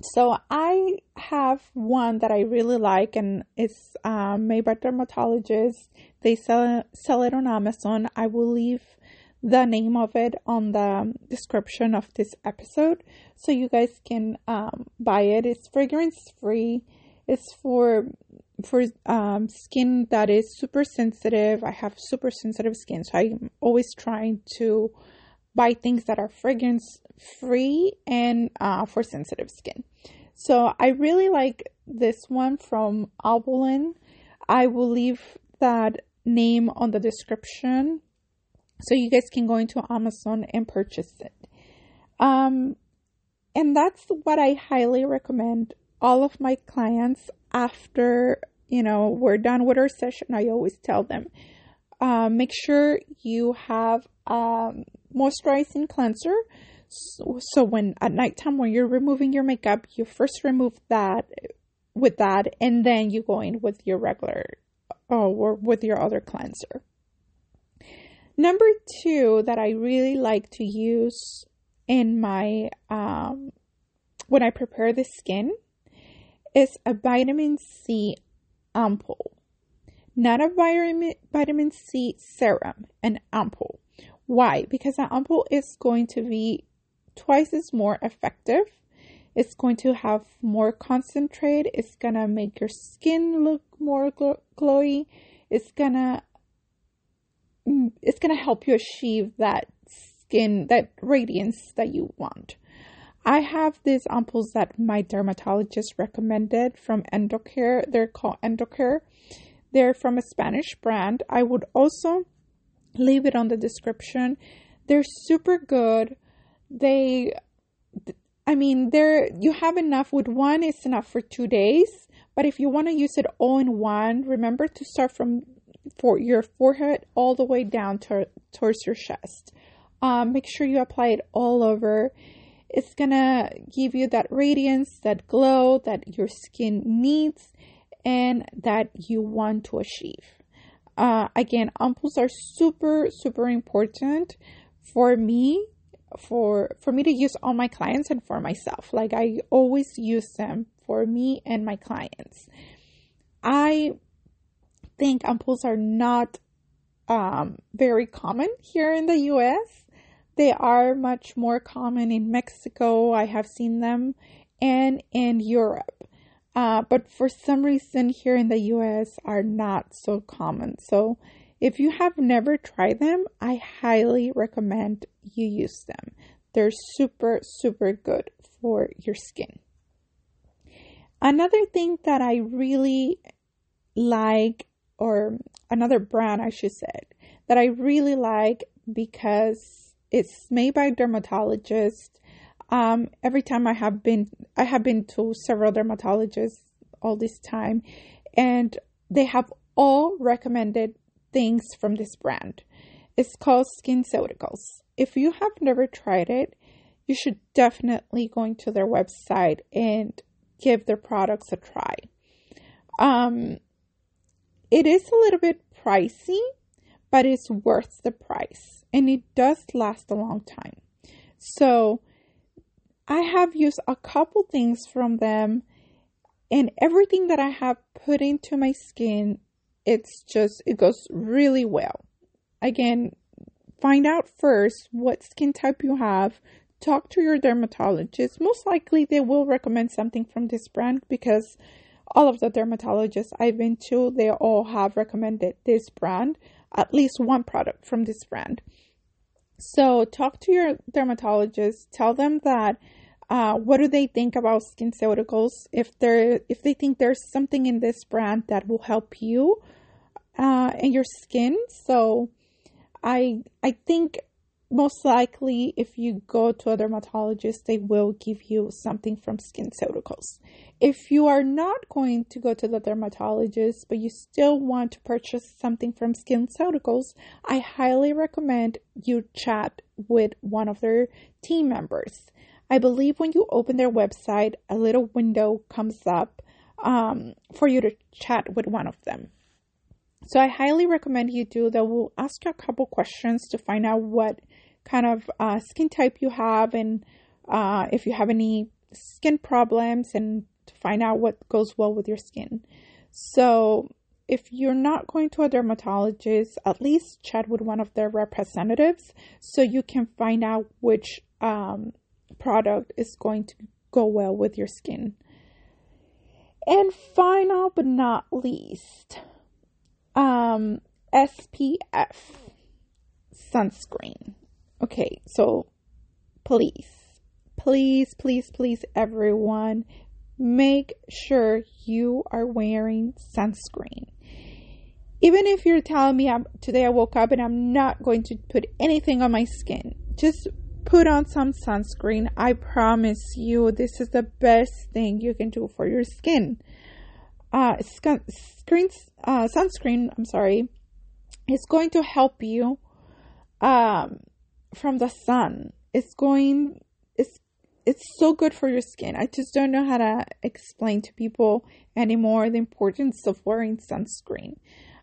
So 0.00 0.38
I 0.50 1.00
have 1.16 1.60
one 1.74 2.20
that 2.20 2.30
I 2.30 2.42
really 2.42 2.78
like, 2.78 3.14
and 3.14 3.44
it's 3.58 3.94
um, 4.04 4.46
made 4.46 4.64
by 4.64 4.74
dermatologists. 4.74 5.88
They 6.22 6.34
sell 6.34 6.84
sell 6.94 7.22
it 7.22 7.34
on 7.34 7.46
Amazon. 7.46 8.08
I 8.16 8.26
will 8.26 8.50
leave 8.50 8.96
the 9.42 9.64
name 9.64 9.96
of 9.96 10.16
it 10.16 10.34
on 10.46 10.72
the 10.72 11.12
description 11.28 11.94
of 11.94 12.12
this 12.14 12.34
episode 12.44 13.04
so 13.36 13.52
you 13.52 13.68
guys 13.68 14.00
can 14.06 14.36
um, 14.48 14.86
buy 14.98 15.22
it. 15.22 15.46
It's 15.46 15.68
fragrance 15.72 16.16
free. 16.40 16.82
It's 17.26 17.54
for 17.62 18.06
for 18.64 18.84
um, 19.06 19.48
skin 19.48 20.08
that 20.10 20.28
is 20.30 20.58
super 20.58 20.82
sensitive. 20.82 21.62
I 21.62 21.70
have 21.70 21.94
super 21.96 22.30
sensitive 22.30 22.74
skin, 22.74 23.04
so 23.04 23.18
I'm 23.18 23.50
always 23.60 23.94
trying 23.94 24.40
to 24.56 24.90
buy 25.54 25.74
things 25.74 26.04
that 26.04 26.18
are 26.18 26.28
fragrance 26.28 26.98
free 27.38 27.92
and 28.06 28.50
uh, 28.60 28.86
for 28.86 29.02
sensitive 29.02 29.50
skin. 29.50 29.84
So 30.34 30.72
I 30.78 30.88
really 30.88 31.28
like 31.28 31.68
this 31.86 32.16
one 32.28 32.56
from 32.56 33.10
Albolene. 33.24 33.94
I 34.48 34.66
will 34.66 34.88
leave 34.88 35.20
that 35.60 36.00
name 36.24 36.70
on 36.70 36.90
the 36.92 37.00
description 37.00 38.00
so 38.80 38.94
you 38.94 39.10
guys 39.10 39.28
can 39.32 39.46
go 39.46 39.56
into 39.56 39.82
Amazon 39.90 40.44
and 40.52 40.66
purchase 40.66 41.12
it. 41.20 41.32
Um, 42.20 42.76
and 43.54 43.76
that's 43.76 44.06
what 44.22 44.38
I 44.38 44.54
highly 44.54 45.04
recommend 45.04 45.74
all 46.00 46.22
of 46.24 46.40
my 46.40 46.56
clients 46.66 47.30
after 47.52 48.40
you 48.68 48.82
know 48.82 49.08
we're 49.08 49.38
done 49.38 49.64
with 49.64 49.78
our 49.78 49.88
session. 49.88 50.28
I 50.34 50.44
always 50.44 50.78
tell 50.78 51.02
them 51.02 51.26
uh, 52.00 52.28
make 52.28 52.52
sure 52.54 53.00
you 53.22 53.54
have 53.54 54.06
a 54.26 54.70
moisturizing 55.14 55.88
cleanser. 55.88 56.34
So, 56.88 57.38
so 57.40 57.64
when 57.64 57.94
at 58.00 58.12
nighttime 58.12 58.56
when 58.56 58.72
you're 58.72 58.86
removing 58.86 59.32
your 59.32 59.42
makeup, 59.42 59.86
you 59.94 60.04
first 60.04 60.42
remove 60.44 60.74
that 60.88 61.26
with 61.94 62.16
that, 62.18 62.54
and 62.60 62.84
then 62.84 63.10
you 63.10 63.22
go 63.22 63.40
in 63.40 63.60
with 63.60 63.80
your 63.84 63.98
regular 63.98 64.44
oh, 65.10 65.30
or 65.30 65.54
with 65.54 65.82
your 65.82 66.00
other 66.00 66.20
cleanser. 66.20 66.82
Number 68.40 68.66
two 69.02 69.42
that 69.46 69.58
I 69.58 69.70
really 69.70 70.14
like 70.14 70.48
to 70.50 70.64
use 70.64 71.44
in 71.88 72.20
my 72.20 72.70
um, 72.88 73.50
when 74.28 74.44
I 74.44 74.50
prepare 74.50 74.92
the 74.92 75.02
skin 75.02 75.50
is 76.54 76.78
a 76.86 76.94
vitamin 76.94 77.58
C 77.58 78.16
ampoule. 78.76 79.32
Not 80.14 80.40
a 80.40 80.50
vitamin 80.54 81.14
vitamin 81.32 81.72
C 81.72 82.14
serum, 82.16 82.86
an 83.02 83.18
ampoule. 83.32 83.80
Why? 84.26 84.66
Because 84.70 84.98
an 84.98 85.08
ampoule 85.10 85.46
is 85.50 85.76
going 85.80 86.06
to 86.08 86.22
be 86.22 86.64
twice 87.16 87.52
as 87.52 87.72
more 87.72 87.98
effective. 88.02 88.66
It's 89.34 89.54
going 89.54 89.76
to 89.78 89.94
have 89.94 90.26
more 90.40 90.70
concentrate. 90.70 91.66
It's 91.74 91.96
gonna 91.96 92.28
make 92.28 92.60
your 92.60 92.68
skin 92.68 93.42
look 93.42 93.62
more 93.80 94.12
glowy. 94.12 95.06
It's 95.50 95.72
gonna 95.72 96.22
it's 98.08 98.18
going 98.18 98.34
to 98.34 98.42
help 98.42 98.66
you 98.66 98.74
achieve 98.74 99.32
that 99.36 99.66
skin, 99.86 100.66
that 100.70 100.90
radiance 101.02 101.72
that 101.76 101.94
you 101.94 102.14
want. 102.16 102.56
I 103.26 103.40
have 103.40 103.78
these 103.84 104.06
ampoules 104.06 104.52
that 104.54 104.78
my 104.78 105.02
dermatologist 105.02 105.92
recommended 105.98 106.78
from 106.78 107.02
Endocare. 107.12 107.84
They're 107.86 108.06
called 108.06 108.38
Endocare. 108.42 109.00
They're 109.72 109.92
from 109.92 110.16
a 110.16 110.22
Spanish 110.22 110.74
brand. 110.80 111.22
I 111.28 111.42
would 111.42 111.66
also 111.74 112.24
leave 112.94 113.26
it 113.26 113.36
on 113.36 113.48
the 113.48 113.58
description. 113.58 114.38
They're 114.86 115.04
super 115.04 115.58
good. 115.58 116.16
They 116.70 117.34
I 118.46 118.54
mean, 118.54 118.88
there 118.90 119.28
you 119.38 119.52
have 119.52 119.76
enough 119.76 120.14
with 120.14 120.28
one 120.28 120.62
it's 120.62 120.86
enough 120.86 121.06
for 121.06 121.20
2 121.20 121.46
days, 121.46 121.90
but 122.34 122.46
if 122.46 122.58
you 122.58 122.70
want 122.70 122.86
to 122.88 122.98
use 122.98 123.18
it 123.18 123.26
all 123.36 123.58
in 123.58 123.76
one, 123.78 124.22
remember 124.22 124.66
to 124.66 124.84
start 124.86 125.14
from 125.14 125.42
for 125.98 126.18
your 126.18 126.42
forehead 126.42 127.06
all 127.14 127.34
the 127.34 127.44
way 127.44 127.64
down 127.64 127.98
to, 127.98 128.28
towards 128.52 128.84
your 128.86 128.94
chest. 128.94 129.52
Um, 130.02 130.32
make 130.32 130.46
sure 130.46 130.66
you 130.66 130.80
apply 130.80 131.08
it 131.08 131.20
all 131.32 131.62
over. 131.62 132.12
It's 132.68 132.94
gonna 132.94 133.50
give 133.74 133.94
you 133.94 134.08
that 134.08 134.26
radiance, 134.30 135.00
that 135.02 135.26
glow 135.26 135.80
that 135.84 136.16
your 136.16 136.28
skin 136.28 136.82
needs 136.84 137.48
and 138.04 138.44
that 138.62 138.90
you 138.94 139.22
want 139.22 139.64
to 139.64 139.78
achieve. 139.78 140.24
Uh, 140.96 141.28
again, 141.34 141.70
ampoules 141.80 142.18
are 142.18 142.28
super, 142.28 143.08
super 143.10 143.48
important 143.48 144.36
for 144.92 145.16
me 145.16 145.66
for 146.16 146.70
for 146.80 146.92
me 146.92 147.02
to 147.02 147.10
use 147.10 147.36
on 147.42 147.56
my 147.56 147.68
clients 147.68 148.10
and 148.10 148.24
for 148.24 148.40
myself 148.40 148.92
like 148.92 149.12
i 149.12 149.38
always 149.50 149.86
use 149.96 150.32
them 150.38 150.66
for 150.86 151.04
me 151.04 151.42
and 151.44 151.64
my 151.64 151.76
clients 151.76 152.48
i 153.42 153.92
think 154.98 155.22
ampoules 155.22 155.64
are 155.64 155.76
not 155.76 156.38
um, 157.08 157.58
very 157.74 158.06
common 158.06 158.48
here 158.60 158.92
in 158.92 159.06
the 159.06 159.16
us 159.16 159.84
they 160.36 160.52
are 160.52 160.94
much 160.94 161.36
more 161.36 161.60
common 161.60 162.12
in 162.12 162.30
mexico 162.30 163.12
i 163.12 163.24
have 163.24 163.46
seen 163.46 163.80
them 163.80 164.14
and 164.60 165.02
in 165.12 165.40
europe 165.40 166.08
uh, 166.54 166.82
but 166.82 167.10
for 167.10 167.28
some 167.28 167.64
reason 167.64 168.08
here 168.08 168.36
in 168.36 168.48
the 168.48 168.58
us 168.58 169.18
are 169.24 169.42
not 169.42 169.94
so 169.94 170.20
common 170.20 170.76
so 170.78 171.18
if 171.60 171.80
you 171.80 171.90
have 171.90 172.16
never 172.16 172.56
tried 172.56 173.00
them, 173.00 173.24
I 173.40 173.60
highly 173.80 174.30
recommend 174.34 175.06
you 175.22 175.46
use 175.46 175.84
them. 175.86 176.14
They're 176.54 176.70
super, 176.70 177.40
super 177.42 177.92
good 177.92 178.30
for 178.60 178.90
your 178.96 179.16
skin. 179.16 179.58
Another 181.20 181.66
thing 181.66 181.98
that 182.04 182.22
I 182.22 182.36
really 182.36 183.18
like, 183.96 184.66
or 184.98 185.38
another 185.70 185.98
brand, 185.98 186.42
I 186.42 186.50
should 186.50 186.72
say, 186.72 187.06
that 187.46 187.58
I 187.58 187.66
really 187.66 188.16
like 188.16 188.64
because 188.92 189.94
it's 190.10 190.46
made 190.50 190.74
by 190.74 190.90
dermatologists. 190.90 192.10
Um, 192.70 193.08
every 193.22 193.42
time 193.42 193.66
I 193.66 193.72
have 193.72 194.02
been, 194.02 194.30
I 194.56 194.64
have 194.64 194.82
been 194.82 195.04
to 195.16 195.32
several 195.46 195.72
dermatologists 195.72 196.60
all 197.00 197.16
this 197.16 197.38
time, 197.38 197.82
and 198.36 198.76
they 199.10 199.24
have 199.24 199.52
all 199.74 200.16
recommended 200.18 200.94
things 201.32 201.64
from 201.80 201.94
this 201.94 202.16
brand. 202.16 202.62
It's 203.16 203.36
called 203.36 203.66
Skin 203.78 204.04
SkinCeuticals. 204.04 204.82
If 204.96 205.16
you 205.16 205.32
have 205.32 205.52
never 205.60 205.86
tried 205.86 206.30
it, 206.30 206.54
you 207.06 207.14
should 207.14 207.38
definitely 207.54 208.28
go 208.32 208.44
into 208.44 208.70
their 208.70 208.86
website 208.86 209.60
and 209.72 210.20
give 210.60 210.86
their 210.86 210.96
products 210.96 211.52
a 211.52 211.56
try. 211.56 211.94
Um, 212.98 213.58
it 214.70 214.86
is 214.86 215.08
a 215.08 215.16
little 215.16 215.38
bit 215.38 215.62
pricey, 215.84 216.40
but 217.10 217.26
it's 217.26 217.50
worth 217.50 218.02
the 218.02 218.10
price 218.10 218.84
and 218.92 219.08
it 219.08 219.22
does 219.34 219.64
last 219.74 220.10
a 220.10 220.14
long 220.14 220.40
time. 220.40 220.76
So 221.38 222.00
I 223.06 223.20
have 223.20 223.54
used 223.54 223.80
a 223.86 223.96
couple 223.96 224.42
things 224.42 224.86
from 224.86 225.18
them 225.18 225.62
and 226.50 226.70
everything 226.80 227.28
that 227.28 227.38
I 227.38 227.48
have 227.48 227.78
put 227.94 228.20
into 228.20 228.56
my 228.56 228.72
skin 228.72 229.38
it's 229.88 230.22
just, 230.22 230.62
it 230.66 230.76
goes 230.76 231.06
really 231.08 231.64
well. 231.64 232.04
Again, 232.60 233.12
find 233.80 234.06
out 234.06 234.28
first 234.28 234.90
what 234.92 235.22
skin 235.22 235.54
type 235.54 235.82
you 235.82 235.96
have. 235.96 236.40
Talk 236.78 237.08
to 237.10 237.22
your 237.22 237.38
dermatologist. 237.38 238.38
Most 238.38 238.66
likely, 238.66 239.06
they 239.06 239.20
will 239.20 239.46
recommend 239.46 239.90
something 239.90 240.26
from 240.26 240.48
this 240.48 240.68
brand 240.68 241.04
because 241.08 241.56
all 242.12 242.28
of 242.28 242.40
the 242.40 242.50
dermatologists 242.50 243.32
I've 243.38 243.58
been 243.58 243.76
to, 243.88 244.10
they 244.10 244.30
all 244.30 244.64
have 244.64 244.96
recommended 244.96 245.56
this 245.64 245.88
brand, 245.90 246.38
at 246.74 246.92
least 246.92 247.18
one 247.18 247.44
product 247.44 247.86
from 247.86 248.04
this 248.04 248.24
brand. 248.24 248.62
So, 249.58 250.04
talk 250.04 250.40
to 250.40 250.52
your 250.52 250.78
dermatologist. 250.92 251.90
Tell 251.92 252.14
them 252.14 252.40
that 252.44 252.76
uh, 253.28 253.54
what 253.54 253.78
do 253.78 253.88
they 253.88 254.06
think 254.06 254.36
about 254.36 254.62
SkinCeuticals? 254.62 255.50
If 255.72 255.98
they're 255.98 256.40
if 256.48 256.62
they 256.62 256.74
think 256.74 256.98
there's 256.98 257.30
something 257.30 257.66
in 257.66 257.80
this 257.80 258.04
brand 258.04 258.44
that 258.48 258.68
will 258.68 258.82
help 258.82 259.20
you, 259.20 259.56
uh, 260.38 260.72
and 260.78 260.94
your 260.94 261.04
skin. 261.04 261.56
So 261.68 262.30
I 263.02 263.42
I 263.62 263.72
think 263.72 264.18
most 264.70 265.04
likely 265.04 265.72
if 265.76 265.96
you 265.96 266.22
go 266.26 266.52
to 266.52 266.70
a 266.70 266.76
dermatologist 266.76 267.66
they 267.66 267.78
will 267.78 268.12
give 268.12 268.50
you 268.50 268.68
something 268.70 269.16
from 269.16 269.38
SkinCeuticals 269.38 270.38
if 270.80 271.10
you 271.10 271.26
are 271.26 271.42
not 271.42 271.88
going 271.88 272.24
to 272.28 272.38
go 272.38 272.52
to 272.52 272.68
the 272.68 272.80
dermatologist 272.80 273.86
but 273.88 273.98
you 273.98 274.10
still 274.10 274.60
want 274.60 274.92
to 274.92 275.00
purchase 275.00 275.54
something 275.58 275.92
from 275.92 276.12
SkinCeuticals 276.12 277.14
i 277.46 277.58
highly 277.58 278.12
recommend 278.12 278.78
you 278.94 279.24
chat 279.34 279.80
with 280.06 280.32
one 280.40 280.68
of 280.68 280.80
their 280.80 281.08
team 281.42 281.68
members. 281.68 282.30
I 282.70 282.78
believe 282.78 283.18
when 283.18 283.32
you 283.32 283.46
open 283.50 283.76
their 283.76 283.90
website 283.90 284.54
a 284.68 284.76
little 284.76 285.06
window 285.14 285.62
comes 285.68 286.06
up 286.06 286.42
um, 286.82 287.34
for 287.54 287.66
you 287.66 287.80
to 287.80 287.96
chat 288.12 288.54
with 288.54 288.66
one 288.66 288.86
of 288.86 289.00
them. 289.04 289.30
So 290.26 290.38
I 290.38 290.48
highly 290.48 290.86
recommend 290.86 291.30
you 291.30 291.46
do 291.46 291.70
that. 291.70 291.84
We'll 291.84 292.12
ask 292.18 292.44
you 292.44 292.50
a 292.50 292.54
couple 292.54 292.84
questions 292.86 293.48
to 293.48 293.58
find 293.58 293.86
out 293.86 294.02
what 294.02 294.40
kind 294.88 295.06
of 295.06 295.30
uh, 295.38 295.60
skin 295.60 295.88
type 295.88 296.18
you 296.20 296.30
have 296.30 296.74
and 296.74 297.04
uh, 297.48 297.86
if 297.92 298.06
you 298.06 298.12
have 298.12 298.30
any 298.30 298.70
skin 298.92 299.38
problems 299.38 300.14
and 300.14 300.44
to 300.66 300.74
find 300.74 301.02
out 301.02 301.18
what 301.18 301.48
goes 301.48 301.76
well 301.76 301.92
with 301.92 302.08
your 302.08 302.16
skin. 302.16 302.60
So 303.10 303.88
if 304.28 304.52
you're 304.52 304.74
not 304.74 305.06
going 305.06 305.30
to 305.30 305.42
a 305.42 305.48
dermatologist, 305.48 306.58
at 306.64 306.80
least 306.80 307.22
chat 307.22 307.48
with 307.48 307.60
one 307.62 307.80
of 307.80 307.92
their 307.94 308.08
representatives 308.08 309.14
so 309.40 309.62
you 309.62 309.82
can 309.82 310.06
find 310.18 310.44
out 310.44 310.66
which 310.80 311.20
um, 311.40 311.92
product 312.38 312.92
is 312.96 313.16
going 313.18 313.44
to 313.44 313.54
go 313.90 314.04
well 314.06 314.36
with 314.36 314.58
your 314.58 314.66
skin. 314.66 315.14
And 316.66 316.92
final 316.92 317.72
but 317.74 317.86
not 317.86 318.26
least, 318.30 319.20
um, 320.14 320.82
SPF 321.14 322.16
sunscreen. 323.34 324.34
Okay, 324.82 325.20
so 325.26 325.66
please, 326.44 326.86
please, 327.56 328.14
please, 328.18 328.50
please, 328.52 328.84
everyone, 328.94 329.84
make 330.38 330.94
sure 331.08 331.62
you 331.84 332.22
are 332.30 332.46
wearing 332.46 333.14
sunscreen. 333.36 334.06
Even 335.20 335.46
if 335.46 335.66
you're 335.66 335.80
telling 335.80 336.16
me 336.16 336.30
I'm, 336.30 336.46
today 336.60 336.84
I 336.84 336.90
woke 336.90 337.16
up 337.16 337.32
and 337.32 337.42
I'm 337.42 337.72
not 337.72 338.02
going 338.02 338.22
to 338.24 338.36
put 338.50 338.66
anything 338.78 339.20
on 339.20 339.32
my 339.32 339.44
skin, 339.44 339.96
just 340.14 340.46
put 340.84 341.08
on 341.08 341.26
some 341.26 341.52
sunscreen. 341.52 342.28
I 342.36 342.52
promise 342.52 343.34
you, 343.36 343.72
this 343.72 344.00
is 344.00 344.10
the 344.10 344.22
best 344.22 344.90
thing 344.92 345.20
you 345.20 345.34
can 345.34 345.50
do 345.50 345.68
for 345.76 345.88
your 345.88 346.04
skin 346.04 346.58
uh, 347.52 347.76
screen, 347.80 348.88
uh, 349.24 349.48
sunscreen, 349.54 350.10
I'm 350.16 350.24
sorry, 350.24 350.68
is 351.48 351.64
going 351.68 351.90
to 351.90 352.02
help 352.02 352.42
you 352.42 352.78
um, 353.60 354.20
from 354.74 354.98
the 354.98 355.08
sun. 355.08 355.72
It's 355.92 356.14
going, 356.14 356.80
it's, 357.16 357.38
it's 357.86 358.04
so 358.18 358.34
good 358.34 358.54
for 358.54 358.68
your 358.68 358.82
skin. 358.82 359.16
I 359.16 359.26
just 359.26 359.54
don't 359.54 359.70
know 359.70 359.84
how 359.84 359.98
to 359.98 360.24
explain 360.42 361.02
to 361.02 361.12
people 361.14 361.66
anymore 361.96 362.50
the 362.50 362.58
importance 362.58 363.26
of 363.26 363.44
wearing 363.44 363.78
sunscreen. 363.78 364.56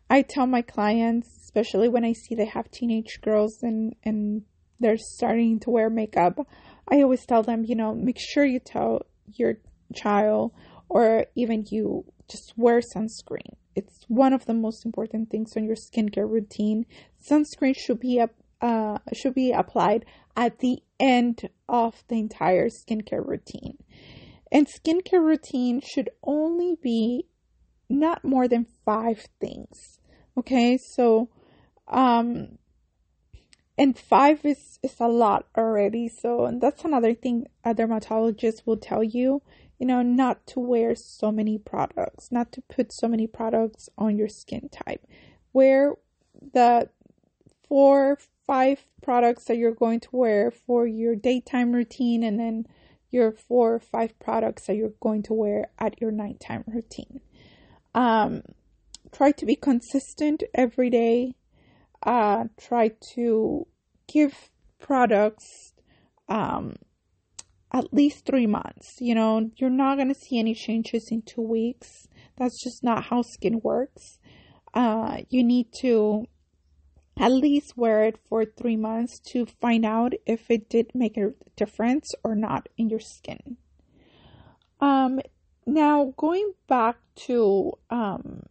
I 0.10 0.22
tell 0.22 0.46
my 0.46 0.62
clients, 0.62 1.30
especially 1.44 1.90
when 1.90 2.06
I 2.06 2.14
see 2.14 2.36
they 2.36 2.46
have 2.46 2.70
teenage 2.70 3.20
girls 3.22 3.64
and, 3.64 3.96
and 4.04 4.44
they're 4.80 4.98
starting 4.98 5.60
to 5.62 5.70
wear 5.72 5.90
makeup, 5.90 6.48
I 6.88 7.02
always 7.02 7.26
tell 7.26 7.42
them, 7.42 7.66
you 7.66 7.76
know, 7.76 7.96
make 7.96 8.20
sure 8.20 8.46
you 8.46 8.60
tell 8.60 9.06
your 9.34 9.56
child 9.96 10.52
or 10.90 11.26
even 11.36 11.66
you 11.72 12.06
just 12.30 12.54
wear 12.56 12.82
sunscreen. 12.82 13.56
It's 13.76 14.06
one 14.08 14.34
of 14.34 14.46
the 14.46 14.54
most 14.54 14.86
important 14.86 15.30
things 15.30 15.58
on 15.58 15.66
your 15.66 15.76
skincare 15.76 16.30
routine. 16.30 16.86
Sunscreen 17.30 17.76
should 17.76 18.00
be 18.00 18.20
uh, 18.62 18.98
should 19.14 19.36
be 19.36 19.52
applied 19.52 20.06
at 20.36 20.60
the 20.60 20.82
end 21.00 21.50
of 21.68 22.04
the 22.08 22.20
entire 22.20 22.70
skincare 22.70 23.26
routine. 23.26 23.78
And 24.52 24.68
skincare 24.68 25.24
routine 25.24 25.82
should 25.82 26.10
only 26.24 26.78
be 26.82 27.28
not 27.90 28.24
more 28.24 28.48
than 28.48 28.68
five 28.86 29.28
things. 29.40 30.00
Okay, 30.38 30.78
so 30.78 31.30
um, 31.88 32.58
and 33.78 33.98
five 33.98 34.46
is 34.46 34.80
is 34.84 34.96
a 35.00 35.08
lot 35.08 35.48
already. 35.58 36.08
So 36.08 36.46
and 36.46 36.62
that's 36.62 36.86
another 36.86 37.14
thing 37.14 37.48
a 37.64 37.74
dermatologist 37.74 38.66
will 38.66 38.78
tell 38.78 39.04
you. 39.04 39.42
You 39.80 39.88
know, 39.88 40.02
not 40.02 40.48
to 40.48 40.62
wear 40.62 40.96
so 40.96 41.34
many 41.34 41.58
products, 41.58 42.32
not 42.32 42.54
to 42.54 42.62
put 42.62 42.94
so 42.94 43.10
many 43.10 43.28
products 43.28 43.90
on 43.98 44.18
your 44.18 44.30
skin 44.30 44.70
type. 44.70 45.06
Wear 45.52 45.96
the 46.54 46.90
four, 47.68 48.18
five 48.46 48.86
products 49.02 49.46
that 49.46 49.58
you're 49.58 49.74
going 49.74 50.00
to 50.02 50.10
wear 50.12 50.52
for 50.52 50.86
your 50.88 51.16
daytime 51.16 51.72
routine, 51.72 52.24
and 52.24 52.40
then 52.40 52.66
your 53.12 53.32
four 53.32 53.76
or 53.76 53.80
five 53.80 54.18
products 54.20 54.68
that 54.68 54.76
you're 54.76 54.94
going 55.00 55.24
to 55.24 55.34
wear 55.34 55.68
at 55.80 56.00
your 56.02 56.12
nighttime 56.12 56.64
routine. 56.68 57.22
Um, 57.94 58.42
try 59.12 59.32
to 59.32 59.46
be 59.46 59.56
consistent 59.56 60.44
every 60.54 60.90
day. 60.90 61.36
Uh, 62.04 62.46
try 62.60 62.92
to 63.14 63.66
give 64.08 64.52
products 64.80 65.74
um, 66.28 66.76
at 67.72 67.94
least 67.94 68.26
three 68.26 68.48
months. 68.48 68.98
You 69.00 69.16
know, 69.16 69.50
you're 69.56 69.70
not 69.70 69.96
going 69.96 70.10
to 70.10 70.20
see 70.20 70.40
any 70.40 70.54
changes 70.54 71.08
in 71.10 71.22
two 71.22 71.42
weeks. 71.42 72.08
That's 72.38 72.62
just 72.62 72.84
not 72.84 73.06
how 73.06 73.22
skin 73.22 73.62
works. 73.64 74.20
Uh, 74.74 75.20
you 75.30 75.44
need 75.44 75.68
to 75.80 76.26
at 77.18 77.32
least 77.32 77.78
wear 77.78 78.04
it 78.04 78.20
for 78.28 78.44
three 78.46 78.76
months 78.76 79.20
to 79.20 79.46
find 79.46 79.86
out 79.86 80.14
if 80.26 80.50
it 80.50 80.70
did 80.70 80.92
make 80.94 81.18
a 81.18 81.34
difference 81.56 82.14
or 82.24 82.36
not 82.36 82.68
in 82.78 82.90
your 82.90 83.00
skin. 83.00 83.58
Um, 84.82 85.22
now, 85.66 86.14
going 86.18 86.54
back 86.68 86.98
to 87.28 87.74
um, 87.90 88.44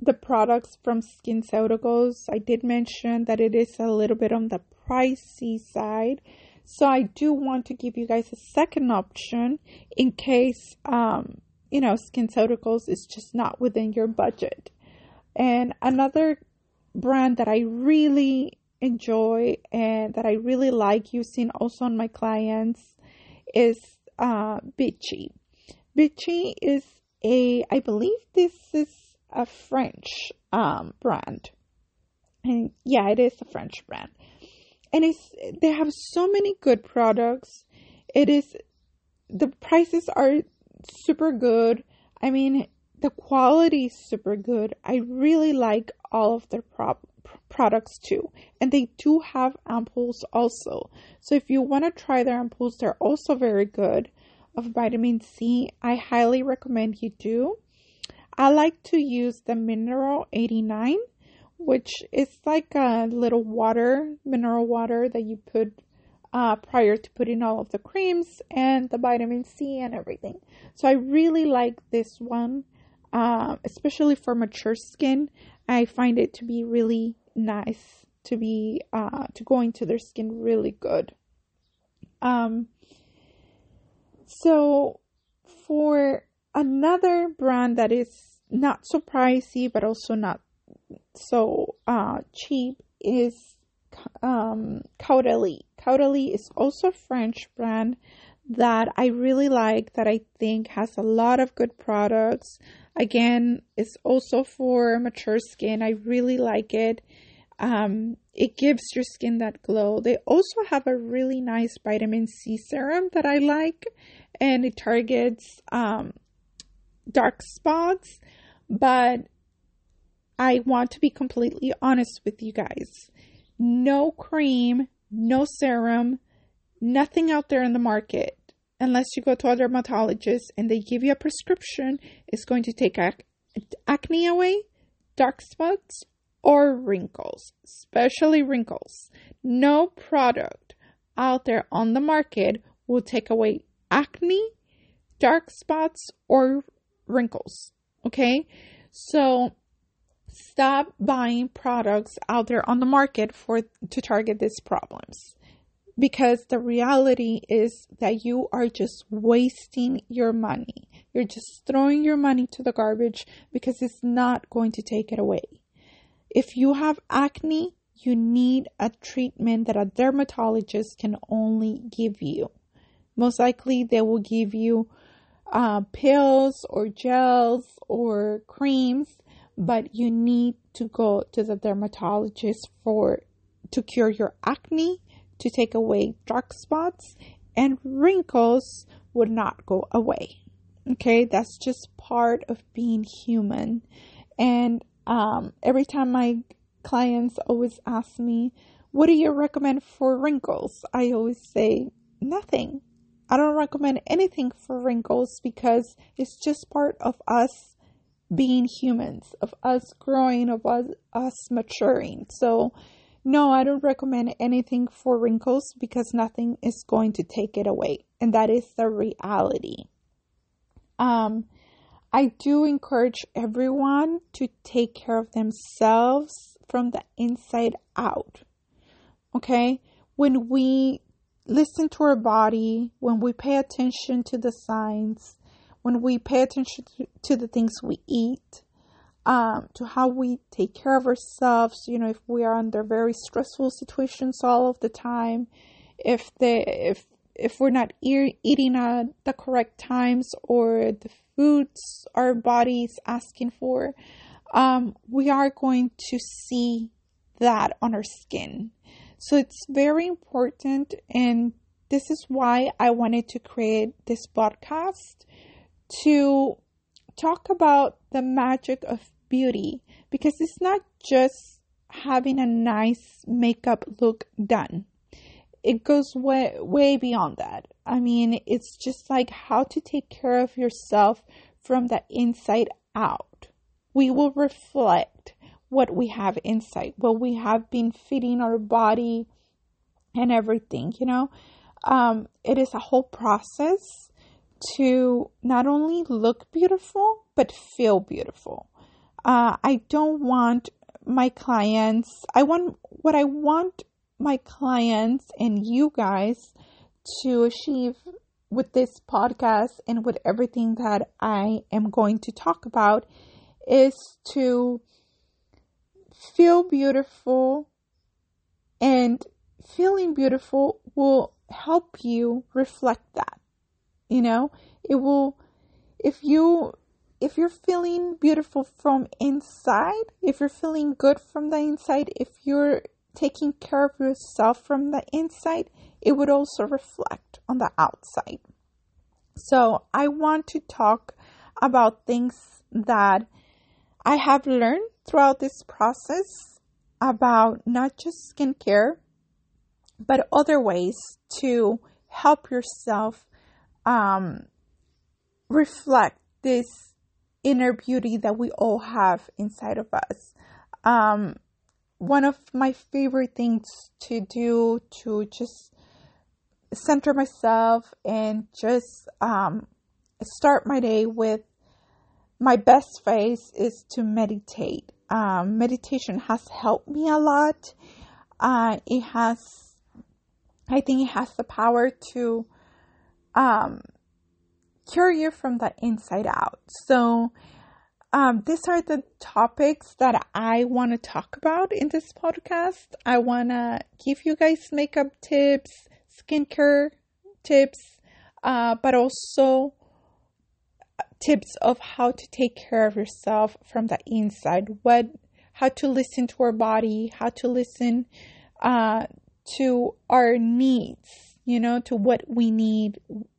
the 0.00 0.14
products 0.14 0.78
from 0.82 1.02
Skin 1.02 1.42
SkinCeuticals, 1.42 2.24
I 2.30 2.38
did 2.38 2.64
mention 2.64 3.24
that 3.26 3.40
it 3.40 3.54
is 3.54 3.76
a 3.78 3.86
little 3.86 4.16
bit 4.16 4.32
on 4.32 4.48
the 4.48 4.60
pricey 4.88 5.58
side. 5.58 6.20
So 6.64 6.86
I 6.86 7.02
do 7.02 7.32
want 7.32 7.66
to 7.66 7.74
give 7.74 7.96
you 7.96 8.06
guys 8.06 8.32
a 8.32 8.36
second 8.36 8.90
option 8.90 9.58
in 9.96 10.12
case, 10.12 10.76
um, 10.84 11.40
you 11.70 11.80
know, 11.80 11.94
SkinCeuticals 11.94 12.88
is 12.88 13.06
just 13.10 13.34
not 13.34 13.60
within 13.60 13.92
your 13.92 14.06
budget. 14.06 14.70
And 15.36 15.74
another 15.80 16.38
brand 16.94 17.36
that 17.38 17.48
I 17.48 17.60
really 17.60 18.58
enjoy 18.80 19.56
and 19.72 20.14
that 20.14 20.26
I 20.26 20.34
really 20.34 20.70
like 20.70 21.12
using 21.12 21.50
also 21.50 21.84
on 21.84 21.96
my 21.96 22.08
clients 22.08 22.94
is 23.54 23.78
uh, 24.18 24.60
Vichy. 24.76 25.32
Vichy 25.94 26.54
is 26.62 26.84
a, 27.24 27.64
I 27.70 27.80
believe 27.80 28.18
this 28.34 28.52
is 28.72 28.88
a 29.30 29.46
French 29.46 30.32
um, 30.52 30.94
brand. 31.00 31.50
And 32.44 32.70
yeah, 32.84 33.08
it 33.08 33.18
is 33.18 33.34
a 33.40 33.50
French 33.50 33.86
brand. 33.86 34.10
And 34.92 35.04
it's, 35.04 35.32
they 35.60 35.72
have 35.72 35.92
so 35.92 36.28
many 36.28 36.54
good 36.60 36.82
products. 36.84 37.64
It 38.14 38.28
is, 38.28 38.56
the 39.28 39.48
prices 39.48 40.08
are 40.14 40.36
super 41.04 41.32
good. 41.32 41.84
I 42.22 42.30
mean, 42.30 42.68
the 43.00 43.10
quality 43.10 43.86
is 43.86 43.92
super 43.92 44.36
good. 44.36 44.74
I 44.84 44.96
really 44.96 45.52
like 45.52 45.90
all 46.10 46.34
of 46.34 46.48
their 46.48 46.62
pro- 46.62 46.98
products 47.48 47.98
too. 47.98 48.30
And 48.60 48.72
they 48.72 48.90
do 48.96 49.20
have 49.20 49.56
ampoules 49.68 50.24
also. 50.32 50.90
So 51.20 51.34
if 51.34 51.48
you 51.48 51.62
want 51.62 51.84
to 51.84 51.90
try 51.90 52.22
their 52.22 52.42
ampoules, 52.42 52.78
they're 52.78 52.96
also 52.98 53.34
very 53.34 53.64
good 53.64 54.10
of 54.56 54.66
vitamin 54.66 55.20
C. 55.20 55.70
I 55.82 55.96
highly 55.96 56.42
recommend 56.42 57.02
you 57.02 57.10
do. 57.10 57.58
I 58.36 58.50
like 58.50 58.82
to 58.84 58.98
use 58.98 59.40
the 59.40 59.54
Mineral 59.54 60.26
89, 60.32 60.96
which 61.58 61.92
is 62.12 62.38
like 62.44 62.74
a 62.74 63.06
little 63.06 63.42
water, 63.42 64.14
mineral 64.24 64.66
water 64.66 65.08
that 65.08 65.22
you 65.22 65.36
put 65.36 65.72
uh, 66.32 66.56
prior 66.56 66.96
to 66.96 67.10
putting 67.10 67.42
all 67.42 67.60
of 67.60 67.70
the 67.70 67.78
creams 67.78 68.42
and 68.50 68.90
the 68.90 68.98
vitamin 68.98 69.44
C 69.44 69.80
and 69.80 69.94
everything. 69.94 70.40
So 70.74 70.88
I 70.88 70.92
really 70.92 71.46
like 71.46 71.78
this 71.90 72.20
one 72.20 72.64
uh, 73.12 73.56
especially 73.64 74.14
for 74.14 74.34
mature 74.34 74.74
skin. 74.74 75.30
I 75.68 75.84
find 75.84 76.18
it 76.18 76.32
to 76.34 76.44
be 76.44 76.64
really 76.64 77.16
nice 77.34 78.06
to 78.24 78.36
be 78.36 78.82
uh, 78.92 79.26
to 79.34 79.44
go 79.44 79.60
into 79.60 79.86
their 79.86 79.98
skin 79.98 80.40
really 80.40 80.72
good. 80.72 81.14
Um, 82.20 82.68
so 84.26 85.00
for 85.66 86.24
another 86.54 87.28
brand 87.38 87.78
that 87.78 87.92
is 87.92 88.40
not 88.50 88.80
so 88.82 89.00
pricey 89.00 89.70
but 89.72 89.84
also 89.84 90.14
not 90.14 90.40
so 91.14 91.76
uh, 91.86 92.18
cheap 92.34 92.76
is 93.00 93.56
um, 94.22 94.82
Caudalie. 94.98 95.60
Caudalie 95.80 96.34
is 96.34 96.50
also 96.56 96.88
a 96.88 96.92
French 96.92 97.48
brand 97.56 97.96
that 98.48 98.88
I 98.96 99.06
really 99.06 99.48
like 99.48 99.92
that 99.94 100.08
I 100.08 100.20
think 100.38 100.68
has 100.68 100.96
a 100.96 101.02
lot 101.02 101.40
of 101.40 101.54
good 101.54 101.76
products. 101.78 102.58
Again, 102.96 103.62
it's 103.76 103.96
also 104.04 104.42
for 104.42 104.98
mature 104.98 105.38
skin. 105.38 105.82
I 105.82 105.90
really 105.90 106.38
like 106.38 106.72
it. 106.72 107.02
Um, 107.58 108.16
it 108.34 108.56
gives 108.56 108.82
your 108.94 109.04
skin 109.04 109.38
that 109.38 109.62
glow. 109.62 110.00
They 110.00 110.16
also 110.26 110.62
have 110.70 110.86
a 110.86 110.96
really 110.96 111.40
nice 111.40 111.76
vitamin 111.82 112.26
C 112.26 112.56
serum 112.56 113.08
that 113.12 113.26
I 113.26 113.38
like, 113.38 113.84
and 114.40 114.64
it 114.64 114.76
targets 114.76 115.60
um, 115.72 116.12
dark 117.10 117.42
spots. 117.42 118.20
But 118.70 119.26
I 120.38 120.60
want 120.64 120.92
to 120.92 121.00
be 121.00 121.10
completely 121.10 121.72
honest 121.82 122.20
with 122.24 122.40
you 122.40 122.52
guys. 122.52 123.10
No 123.58 124.12
cream, 124.12 124.86
no 125.10 125.44
serum, 125.58 126.20
nothing 126.80 127.30
out 127.30 127.48
there 127.48 127.62
in 127.62 127.72
the 127.72 127.78
market 127.78 128.38
unless 128.80 129.16
you 129.16 129.22
go 129.22 129.34
to 129.34 129.50
a 129.50 129.56
dermatologist 129.56 130.52
and 130.56 130.70
they 130.70 130.78
give 130.78 131.02
you 131.02 131.12
a 131.12 131.16
prescription, 131.16 131.98
is 132.32 132.44
going 132.44 132.62
to 132.62 132.72
take 132.72 132.98
ac- 132.98 133.24
acne 133.86 134.26
away, 134.26 134.62
dark 135.16 135.40
spots, 135.40 136.04
or 136.42 136.76
wrinkles, 136.76 137.52
especially 137.64 138.42
wrinkles. 138.42 139.10
No 139.42 139.88
product 139.88 140.74
out 141.16 141.44
there 141.44 141.66
on 141.72 141.94
the 141.94 142.00
market 142.00 142.62
will 142.86 143.02
take 143.02 143.30
away 143.30 143.60
acne, 143.90 144.50
dark 145.18 145.50
spots, 145.50 146.08
or 146.28 146.64
wrinkles. 147.06 147.72
Okay? 148.06 148.46
So 148.92 149.56
stop 150.30 150.94
buying 151.00 151.48
products 151.48 152.16
out 152.28 152.46
there 152.46 152.68
on 152.70 152.78
the 152.78 152.86
market 152.86 153.34
for 153.34 153.62
to 153.90 154.00
target 154.00 154.38
these 154.38 154.60
problems 154.60 155.34
because 155.98 156.44
the 156.48 156.58
reality 156.58 157.40
is 157.48 157.88
that 157.98 158.24
you 158.24 158.48
are 158.52 158.68
just 158.68 159.04
wasting 159.10 160.02
your 160.08 160.32
money. 160.32 160.88
You're 161.12 161.24
just 161.24 161.66
throwing 161.66 162.04
your 162.04 162.16
money 162.16 162.46
to 162.52 162.62
the 162.62 162.72
garbage 162.72 163.26
because 163.52 163.82
it's 163.82 164.02
not 164.02 164.48
going 164.50 164.72
to 164.72 164.82
take 164.82 165.10
it 165.10 165.18
away. 165.18 165.42
If 166.30 166.56
you 166.56 166.74
have 166.74 167.00
acne, 167.10 167.74
you 167.94 168.14
need 168.14 168.68
a 168.78 168.90
treatment 169.02 169.66
that 169.66 169.76
a 169.76 169.86
dermatologist 169.86 170.98
can 170.98 171.16
only 171.28 171.82
give 171.90 172.22
you. 172.22 172.50
Most 173.16 173.40
likely, 173.40 173.82
they 173.82 174.00
will 174.00 174.20
give 174.20 174.54
you 174.54 174.88
uh, 175.52 175.80
pills 175.92 176.64
or 176.70 176.88
gels 176.88 177.64
or 177.88 178.42
creams, 178.46 179.18
but 179.56 179.94
you 179.94 180.10
need 180.10 180.54
to 180.74 180.86
go 180.88 181.24
to 181.32 181.42
the 181.42 181.56
dermatologist 181.56 182.68
for 182.84 183.20
to 183.72 183.82
cure 183.82 184.10
your 184.10 184.34
acne 184.44 185.00
to 185.38 185.50
take 185.50 185.74
away 185.74 186.14
dark 186.26 186.52
spots 186.52 187.16
and 187.56 187.78
wrinkles 187.84 188.86
would 189.12 189.30
not 189.30 189.66
go 189.66 189.86
away. 189.90 190.38
Okay, 190.92 191.24
that's 191.24 191.58
just 191.58 191.96
part 191.96 192.44
of 192.48 192.62
being 192.72 193.04
human. 193.04 193.82
And 194.38 194.82
um, 195.06 195.52
every 195.62 195.84
time 195.84 196.12
my 196.12 196.38
clients 196.82 197.38
always 197.46 197.80
ask 197.86 198.18
me, 198.18 198.52
What 198.92 199.06
do 199.06 199.12
you 199.12 199.30
recommend 199.32 199.82
for 199.82 200.16
wrinkles? 200.16 200.84
I 200.94 201.12
always 201.12 201.40
say, 201.52 201.90
Nothing. 202.20 202.80
I 203.28 203.36
don't 203.36 203.56
recommend 203.56 204.00
anything 204.06 204.50
for 204.52 204.80
wrinkles 204.80 205.40
because 205.42 205.96
it's 206.16 206.42
just 206.42 206.70
part 206.70 206.96
of 207.00 207.20
us 207.26 207.76
being 208.34 208.64
humans, 208.64 209.34
of 209.40 209.54
us 209.62 209.92
growing, 209.98 210.48
of 210.48 210.64
us, 210.64 210.86
us 211.12 211.50
maturing. 211.50 212.26
So 212.30 212.72
no, 213.28 213.52
I 213.52 213.62
don't 213.62 213.84
recommend 213.84 214.34
anything 214.40 214.88
for 214.88 215.18
wrinkles 215.18 215.74
because 215.78 216.14
nothing 216.14 216.56
is 216.62 216.82
going 216.88 217.12
to 217.12 217.22
take 217.22 217.58
it 217.58 217.66
away. 217.66 218.06
And 218.22 218.32
that 218.32 218.48
is 218.48 218.72
the 218.78 218.88
reality. 218.88 219.84
Um, 220.98 221.44
I 222.10 222.32
do 222.38 222.64
encourage 222.64 223.26
everyone 223.34 224.20
to 224.32 224.48
take 224.64 224.94
care 224.94 225.18
of 225.18 225.32
themselves 225.32 226.56
from 226.70 226.92
the 226.92 227.02
inside 227.18 227.76
out. 227.98 228.40
Okay? 229.34 229.82
When 230.16 230.48
we 230.48 231.02
listen 231.46 231.90
to 231.90 232.04
our 232.04 232.16
body, 232.16 232.92
when 232.98 233.20
we 233.20 233.34
pay 233.34 233.58
attention 233.58 234.24
to 234.24 234.38
the 234.38 234.52
signs, 234.52 235.36
when 235.82 236.00
we 236.00 236.18
pay 236.18 236.40
attention 236.40 236.86
to, 236.96 237.06
to 237.24 237.36
the 237.36 237.46
things 237.46 237.82
we 237.82 238.00
eat, 238.08 238.62
um, 239.28 239.68
to 239.74 239.84
how 239.84 240.08
we 240.08 240.38
take 240.50 240.74
care 240.74 240.96
of 240.96 241.06
ourselves. 241.06 241.84
You 241.86 241.98
know, 241.98 242.08
if 242.08 242.18
we 242.26 242.44
are 242.44 242.54
under 242.54 242.82
very 242.82 243.12
stressful 243.12 243.70
situations 243.70 244.40
all 244.42 244.70
of 244.70 244.80
the 244.80 244.88
time, 244.88 245.48
if 245.98 246.30
they 246.40 246.64
if 246.66 247.04
if 247.34 247.60
we're 247.60 247.70
not 247.70 247.92
e- 248.00 248.38
eating 248.42 248.74
at 248.74 249.04
the 249.24 249.34
correct 249.34 249.78
times 249.78 250.30
or 250.42 250.92
the 250.92 251.10
foods 251.36 252.06
our 252.14 252.34
body's 252.34 252.98
asking 253.06 253.50
for, 253.50 253.92
um, 254.54 254.96
we 255.08 255.28
are 255.28 255.50
going 255.50 255.90
to 256.08 256.18
see 256.18 256.88
that 257.38 257.76
on 257.82 257.94
our 257.94 258.02
skin. 258.02 258.70
So 259.18 259.36
it's 259.36 259.66
very 259.68 260.06
important, 260.06 260.94
and 261.10 261.52
this 261.90 262.10
is 262.10 262.24
why 262.28 262.70
I 262.80 262.92
wanted 262.92 263.28
to 263.28 263.38
create 263.38 263.90
this 264.06 264.26
podcast 264.26 265.26
to 266.04 266.56
talk 267.20 267.50
about 267.50 267.98
the 268.10 268.22
magic 268.22 268.84
of 268.84 269.00
beauty 269.28 269.82
because 270.10 270.40
it's 270.40 270.60
not 270.60 270.80
just 271.08 271.60
having 271.90 272.38
a 272.38 272.46
nice 272.46 273.24
makeup 273.26 273.84
look 274.00 274.26
done. 274.44 274.84
It 275.62 275.84
goes 275.84 276.14
way 276.14 276.56
way 276.58 276.96
beyond 276.96 277.36
that. 277.38 277.66
I 277.84 278.00
mean, 278.00 278.40
it's 278.46 278.76
just 278.76 279.10
like 279.10 279.30
how 279.30 279.64
to 279.64 279.80
take 279.80 280.08
care 280.08 280.40
of 280.40 280.56
yourself 280.56 281.22
from 281.60 281.88
the 281.88 282.02
inside 282.08 282.68
out. 282.94 283.48
We 283.92 284.10
will 284.10 284.32
reflect 284.32 285.34
what 285.68 285.94
we 285.94 286.08
have 286.08 286.38
inside, 286.44 286.94
what 286.96 287.20
we 287.20 287.34
have 287.34 287.70
been 287.70 287.92
feeding 287.92 288.40
our 288.40 288.58
body 288.58 289.26
and 290.14 290.32
everything, 290.32 290.94
you 290.98 291.06
know. 291.06 291.30
Um, 291.84 292.28
it 292.44 292.58
is 292.58 292.74
a 292.74 292.78
whole 292.78 293.02
process 293.02 294.10
to 294.76 295.30
not 295.42 295.66
only 295.66 296.04
look 296.08 296.50
beautiful, 296.50 297.24
but 297.34 297.52
feel 297.52 298.00
beautiful. 298.00 298.68
Uh, 299.24 299.56
I 299.62 299.80
don't 299.88 300.22
want 300.22 300.70
my 301.04 301.28
clients, 301.28 302.24
I 302.34 302.42
want 302.42 302.76
what 302.88 303.14
I 303.14 303.24
want 303.24 303.84
my 304.18 304.36
clients 304.38 305.26
and 305.38 305.64
you 305.64 305.92
guys 305.94 306.52
to 307.22 307.44
achieve 307.44 307.94
with 308.50 308.72
this 308.72 309.00
podcast 309.10 309.80
and 309.86 310.04
with 310.04 310.18
everything 310.24 310.74
that 310.76 311.10
I 311.20 311.60
am 311.72 311.90
going 311.90 312.18
to 312.20 312.32
talk 312.32 312.66
about 312.66 313.06
is 313.66 313.94
to 314.32 314.80
feel 316.34 316.68
beautiful 316.68 317.68
and 318.80 319.22
feeling 319.76 320.14
beautiful 320.14 320.80
will 320.94 321.34
help 321.50 321.98
you 322.02 322.44
reflect 322.54 323.02
that 323.14 323.38
you 324.08 324.22
know? 324.22 324.50
It 324.88 324.96
will 324.96 325.38
if 325.98 326.22
you 326.22 326.74
if 327.20 327.36
you're 327.36 327.48
feeling 327.48 328.16
beautiful 328.20 328.64
from 328.64 329.06
inside 329.20 330.04
if 330.22 330.40
you're 330.40 330.48
feeling 330.48 330.94
good 330.96 331.18
from 331.20 331.50
the 331.50 331.56
inside 331.56 332.10
if 332.16 332.28
you're 332.44 332.82
taking 333.14 333.52
care 333.54 333.86
of 333.86 333.92
yourself 333.98 334.62
from 334.64 334.90
the 334.90 335.02
inside 335.12 335.70
it 336.00 336.12
would 336.12 336.30
also 336.30 336.64
reflect 336.64 337.40
on 337.48 337.58
the 337.58 337.70
outside. 337.78 338.38
So 339.36 339.84
i 339.92 340.08
want 340.08 340.46
to 340.48 340.60
talk 340.60 341.14
about 341.60 342.06
things 342.06 342.62
that 342.70 343.26
i 344.04 344.16
have 344.16 344.46
learned 344.46 344.88
throughout 345.08 345.40
this 345.40 345.62
process 345.66 346.58
about 347.00 347.62
not 347.66 347.96
just 347.96 348.34
skincare, 348.34 348.96
but 349.98 350.28
other 350.32 350.60
ways 350.60 350.96
to 351.40 351.80
help 352.08 352.50
yourself 352.50 353.26
um, 353.84 354.46
reflect 355.48 356.18
this 356.42 356.87
inner 357.50 357.72
beauty 357.72 358.16
that 358.18 358.38
we 358.38 358.50
all 358.52 358.78
have 358.78 359.30
inside 359.38 359.78
of 359.78 359.86
us. 359.92 360.34
Um, 360.84 361.36
one 361.98 362.24
of 362.24 362.38
my 362.52 362.72
favorite 362.72 363.34
things 363.34 363.64
to 364.00 364.20
do 364.20 364.80
to 365.02 365.26
just 365.26 365.74
center 366.72 367.14
myself 367.14 367.94
and 368.04 368.46
just 368.58 369.08
um, 369.20 369.66
start 370.22 370.66
my 370.66 370.80
day 370.80 371.06
with 371.06 371.40
my 372.38 372.56
best 372.56 373.02
face 373.04 373.50
is 373.56 373.84
to 373.90 374.02
meditate 374.02 374.92
um, 375.10 375.58
meditation 375.58 376.18
has 376.18 376.46
helped 376.48 376.88
me 376.88 377.08
a 377.08 377.16
lot. 377.16 377.74
Uh, 378.38 378.78
it 378.86 379.00
has, 379.00 379.74
I 380.68 380.80
think 380.80 381.08
it 381.08 381.12
has 381.12 381.34
the 381.34 381.44
power 381.44 381.90
to 382.12 382.46
um, 383.34 383.80
cure 384.90 385.10
you 385.10 385.30
from 385.30 385.58
the 385.58 385.72
inside 385.78 386.26
out. 386.26 386.60
So, 386.86 387.32
um, 388.12 388.42
these 388.46 388.66
are 388.68 388.80
the 388.80 389.02
topics 389.20 389.94
that 389.98 390.26
I 390.34 390.64
want 390.64 390.92
to 390.92 390.98
talk 390.98 391.36
about 391.36 391.72
in 391.72 391.88
this 391.88 392.10
podcast. 392.12 392.94
I 393.04 393.18
want 393.18 393.50
to 393.50 393.80
give 394.04 394.18
you 394.24 394.34
guys 394.34 394.68
makeup 394.72 395.08
tips, 395.20 395.70
skincare 396.18 396.90
tips, 397.42 398.00
uh, 398.42 398.76
but 398.82 398.94
also 398.94 399.74
tips 401.20 401.56
of 401.60 401.78
how 401.78 402.12
to 402.12 402.26
take 402.30 402.56
care 402.56 402.86
of 402.86 402.96
yourself 402.96 403.56
from 403.64 403.88
the 403.88 403.98
inside 404.06 404.68
what 404.82 405.06
how 405.54 405.68
to 405.68 405.88
listen 405.88 406.26
to 406.26 406.42
our 406.42 406.52
body 406.52 407.12
how 407.18 407.28
to 407.28 407.48
listen 407.48 408.06
uh, 408.62 409.04
to 409.56 409.94
our 410.08 410.38
needs 410.38 411.36
you 411.44 411.58
know 411.58 411.80
to 411.80 411.96
what 411.96 412.22
we 412.28 412.50
need 412.50 412.98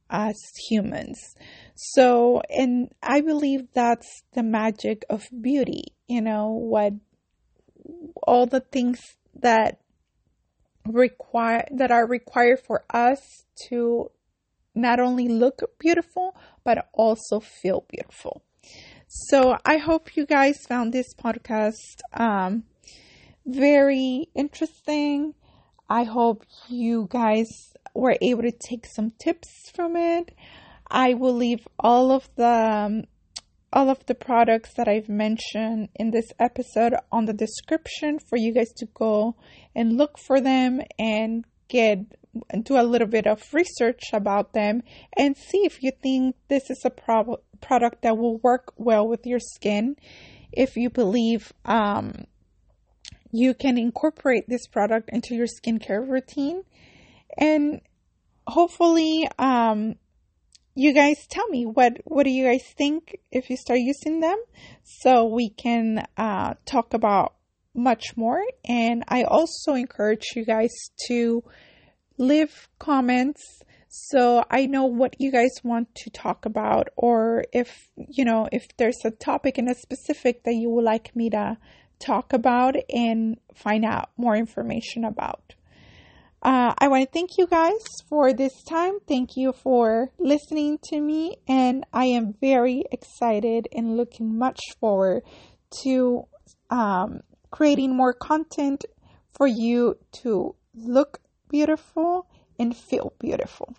as 0.09 0.35
humans 0.69 1.35
so 1.75 2.41
and 2.49 2.91
i 3.03 3.21
believe 3.21 3.61
that's 3.73 4.23
the 4.33 4.43
magic 4.43 5.03
of 5.09 5.27
beauty 5.41 5.83
you 6.07 6.21
know 6.21 6.51
what 6.51 6.93
all 8.23 8.45
the 8.45 8.59
things 8.59 8.99
that 9.35 9.79
require 10.85 11.65
that 11.71 11.91
are 11.91 12.07
required 12.07 12.59
for 12.59 12.83
us 12.89 13.45
to 13.67 14.09
not 14.75 14.99
only 14.99 15.27
look 15.27 15.61
beautiful, 15.79 16.35
but 16.63 16.87
also 16.93 17.39
feel 17.39 17.85
beautiful. 17.89 18.43
So 19.07 19.57
I 19.65 19.77
hope 19.77 20.15
you 20.15 20.25
guys 20.25 20.65
found 20.67 20.93
this 20.93 21.13
podcast 21.15 22.01
um, 22.13 22.63
very 23.45 24.29
interesting. 24.35 25.33
I 25.89 26.03
hope 26.03 26.45
you 26.67 27.07
guys 27.09 27.47
were 27.99 28.17
able 28.21 28.43
to 28.43 28.51
take 28.51 28.85
some 28.85 29.11
tips 29.19 29.71
from 29.73 29.95
it. 29.95 30.33
I 30.89 31.13
will 31.13 31.33
leave 31.33 31.67
all 31.79 32.11
of 32.11 32.29
the 32.35 32.47
um, 32.47 33.03
all 33.71 33.89
of 33.89 34.03
the 34.07 34.15
products 34.15 34.73
that 34.75 34.87
I've 34.87 35.09
mentioned 35.09 35.89
in 35.95 36.09
this 36.09 36.31
episode 36.39 36.95
on 37.11 37.25
the 37.25 37.33
description 37.33 38.17
for 38.17 38.35
you 38.37 38.51
guys 38.51 38.71
to 38.77 38.87
go 38.93 39.35
and 39.75 39.97
look 39.97 40.17
for 40.17 40.41
them 40.41 40.81
and 40.97 41.45
get 41.67 41.99
do 42.63 42.79
a 42.79 42.83
little 42.83 43.07
bit 43.07 43.27
of 43.27 43.41
research 43.53 44.01
about 44.13 44.53
them 44.53 44.81
and 45.17 45.35
see 45.35 45.59
if 45.65 45.81
you 45.81 45.91
think 46.01 46.35
this 46.47 46.69
is 46.69 46.81
a 46.85 46.89
pro- 46.89 47.41
product 47.61 48.03
that 48.03 48.17
will 48.17 48.37
work 48.37 48.73
well 48.77 49.07
with 49.07 49.25
your 49.25 49.39
skin. 49.39 49.95
If 50.51 50.75
you 50.75 50.89
believe 50.89 51.53
um, 51.65 52.25
you 53.31 53.53
can 53.53 53.77
incorporate 53.77 54.45
this 54.47 54.67
product 54.67 55.09
into 55.11 55.35
your 55.35 55.47
skincare 55.47 56.07
routine, 56.07 56.63
and 57.37 57.81
hopefully, 58.49 59.27
um, 59.37 59.95
you 60.75 60.93
guys 60.93 61.25
tell 61.29 61.47
me 61.47 61.65
what 61.65 61.97
what 62.05 62.23
do 62.23 62.29
you 62.29 62.45
guys 62.45 62.63
think 62.77 63.17
if 63.31 63.49
you 63.49 63.57
start 63.57 63.79
using 63.79 64.19
them, 64.19 64.37
so 64.83 65.25
we 65.25 65.49
can 65.49 66.05
uh, 66.17 66.53
talk 66.65 66.93
about 66.93 67.35
much 67.73 68.15
more. 68.15 68.41
And 68.67 69.03
I 69.07 69.23
also 69.23 69.73
encourage 69.73 70.25
you 70.35 70.45
guys 70.45 70.71
to 71.07 71.43
leave 72.17 72.67
comments 72.79 73.63
so 73.89 74.45
I 74.51 74.67
know 74.67 74.85
what 74.85 75.15
you 75.19 75.31
guys 75.31 75.49
want 75.63 75.93
to 75.95 76.11
talk 76.11 76.45
about, 76.45 76.89
or 76.95 77.43
if 77.51 77.89
you 77.95 78.23
know, 78.23 78.47
if 78.51 78.67
there's 78.77 78.99
a 79.03 79.09
topic 79.09 79.57
in 79.57 79.67
a 79.67 79.73
specific 79.73 80.43
that 80.43 80.53
you 80.53 80.69
would 80.69 80.85
like 80.85 81.15
me 81.15 81.31
to 81.31 81.57
talk 81.97 82.31
about 82.31 82.75
and 82.89 83.37
find 83.55 83.83
out 83.83 84.11
more 84.15 84.35
information 84.35 85.03
about. 85.03 85.55
Uh, 86.41 86.73
I 86.77 86.87
want 86.87 87.03
to 87.03 87.11
thank 87.11 87.37
you 87.37 87.47
guys 87.47 87.83
for 88.07 88.31
this 88.31 88.63
time. 88.63 88.99
Thank 89.07 89.35
you 89.35 89.51
for 89.51 90.11
listening 90.17 90.79
to 90.85 91.01
me, 91.01 91.37
and 91.47 91.85
I 91.91 92.05
am 92.05 92.33
very 92.39 92.85
excited 92.91 93.67
and 93.75 93.97
looking 93.97 94.37
much 94.37 94.59
forward 94.79 95.23
to 95.83 96.27
um, 96.69 97.21
creating 97.51 97.95
more 97.95 98.13
content 98.13 98.85
for 99.31 99.47
you 99.47 99.97
to 100.23 100.55
look 100.73 101.19
beautiful 101.49 102.27
and 102.57 102.75
feel 102.75 103.13
beautiful. 103.19 103.75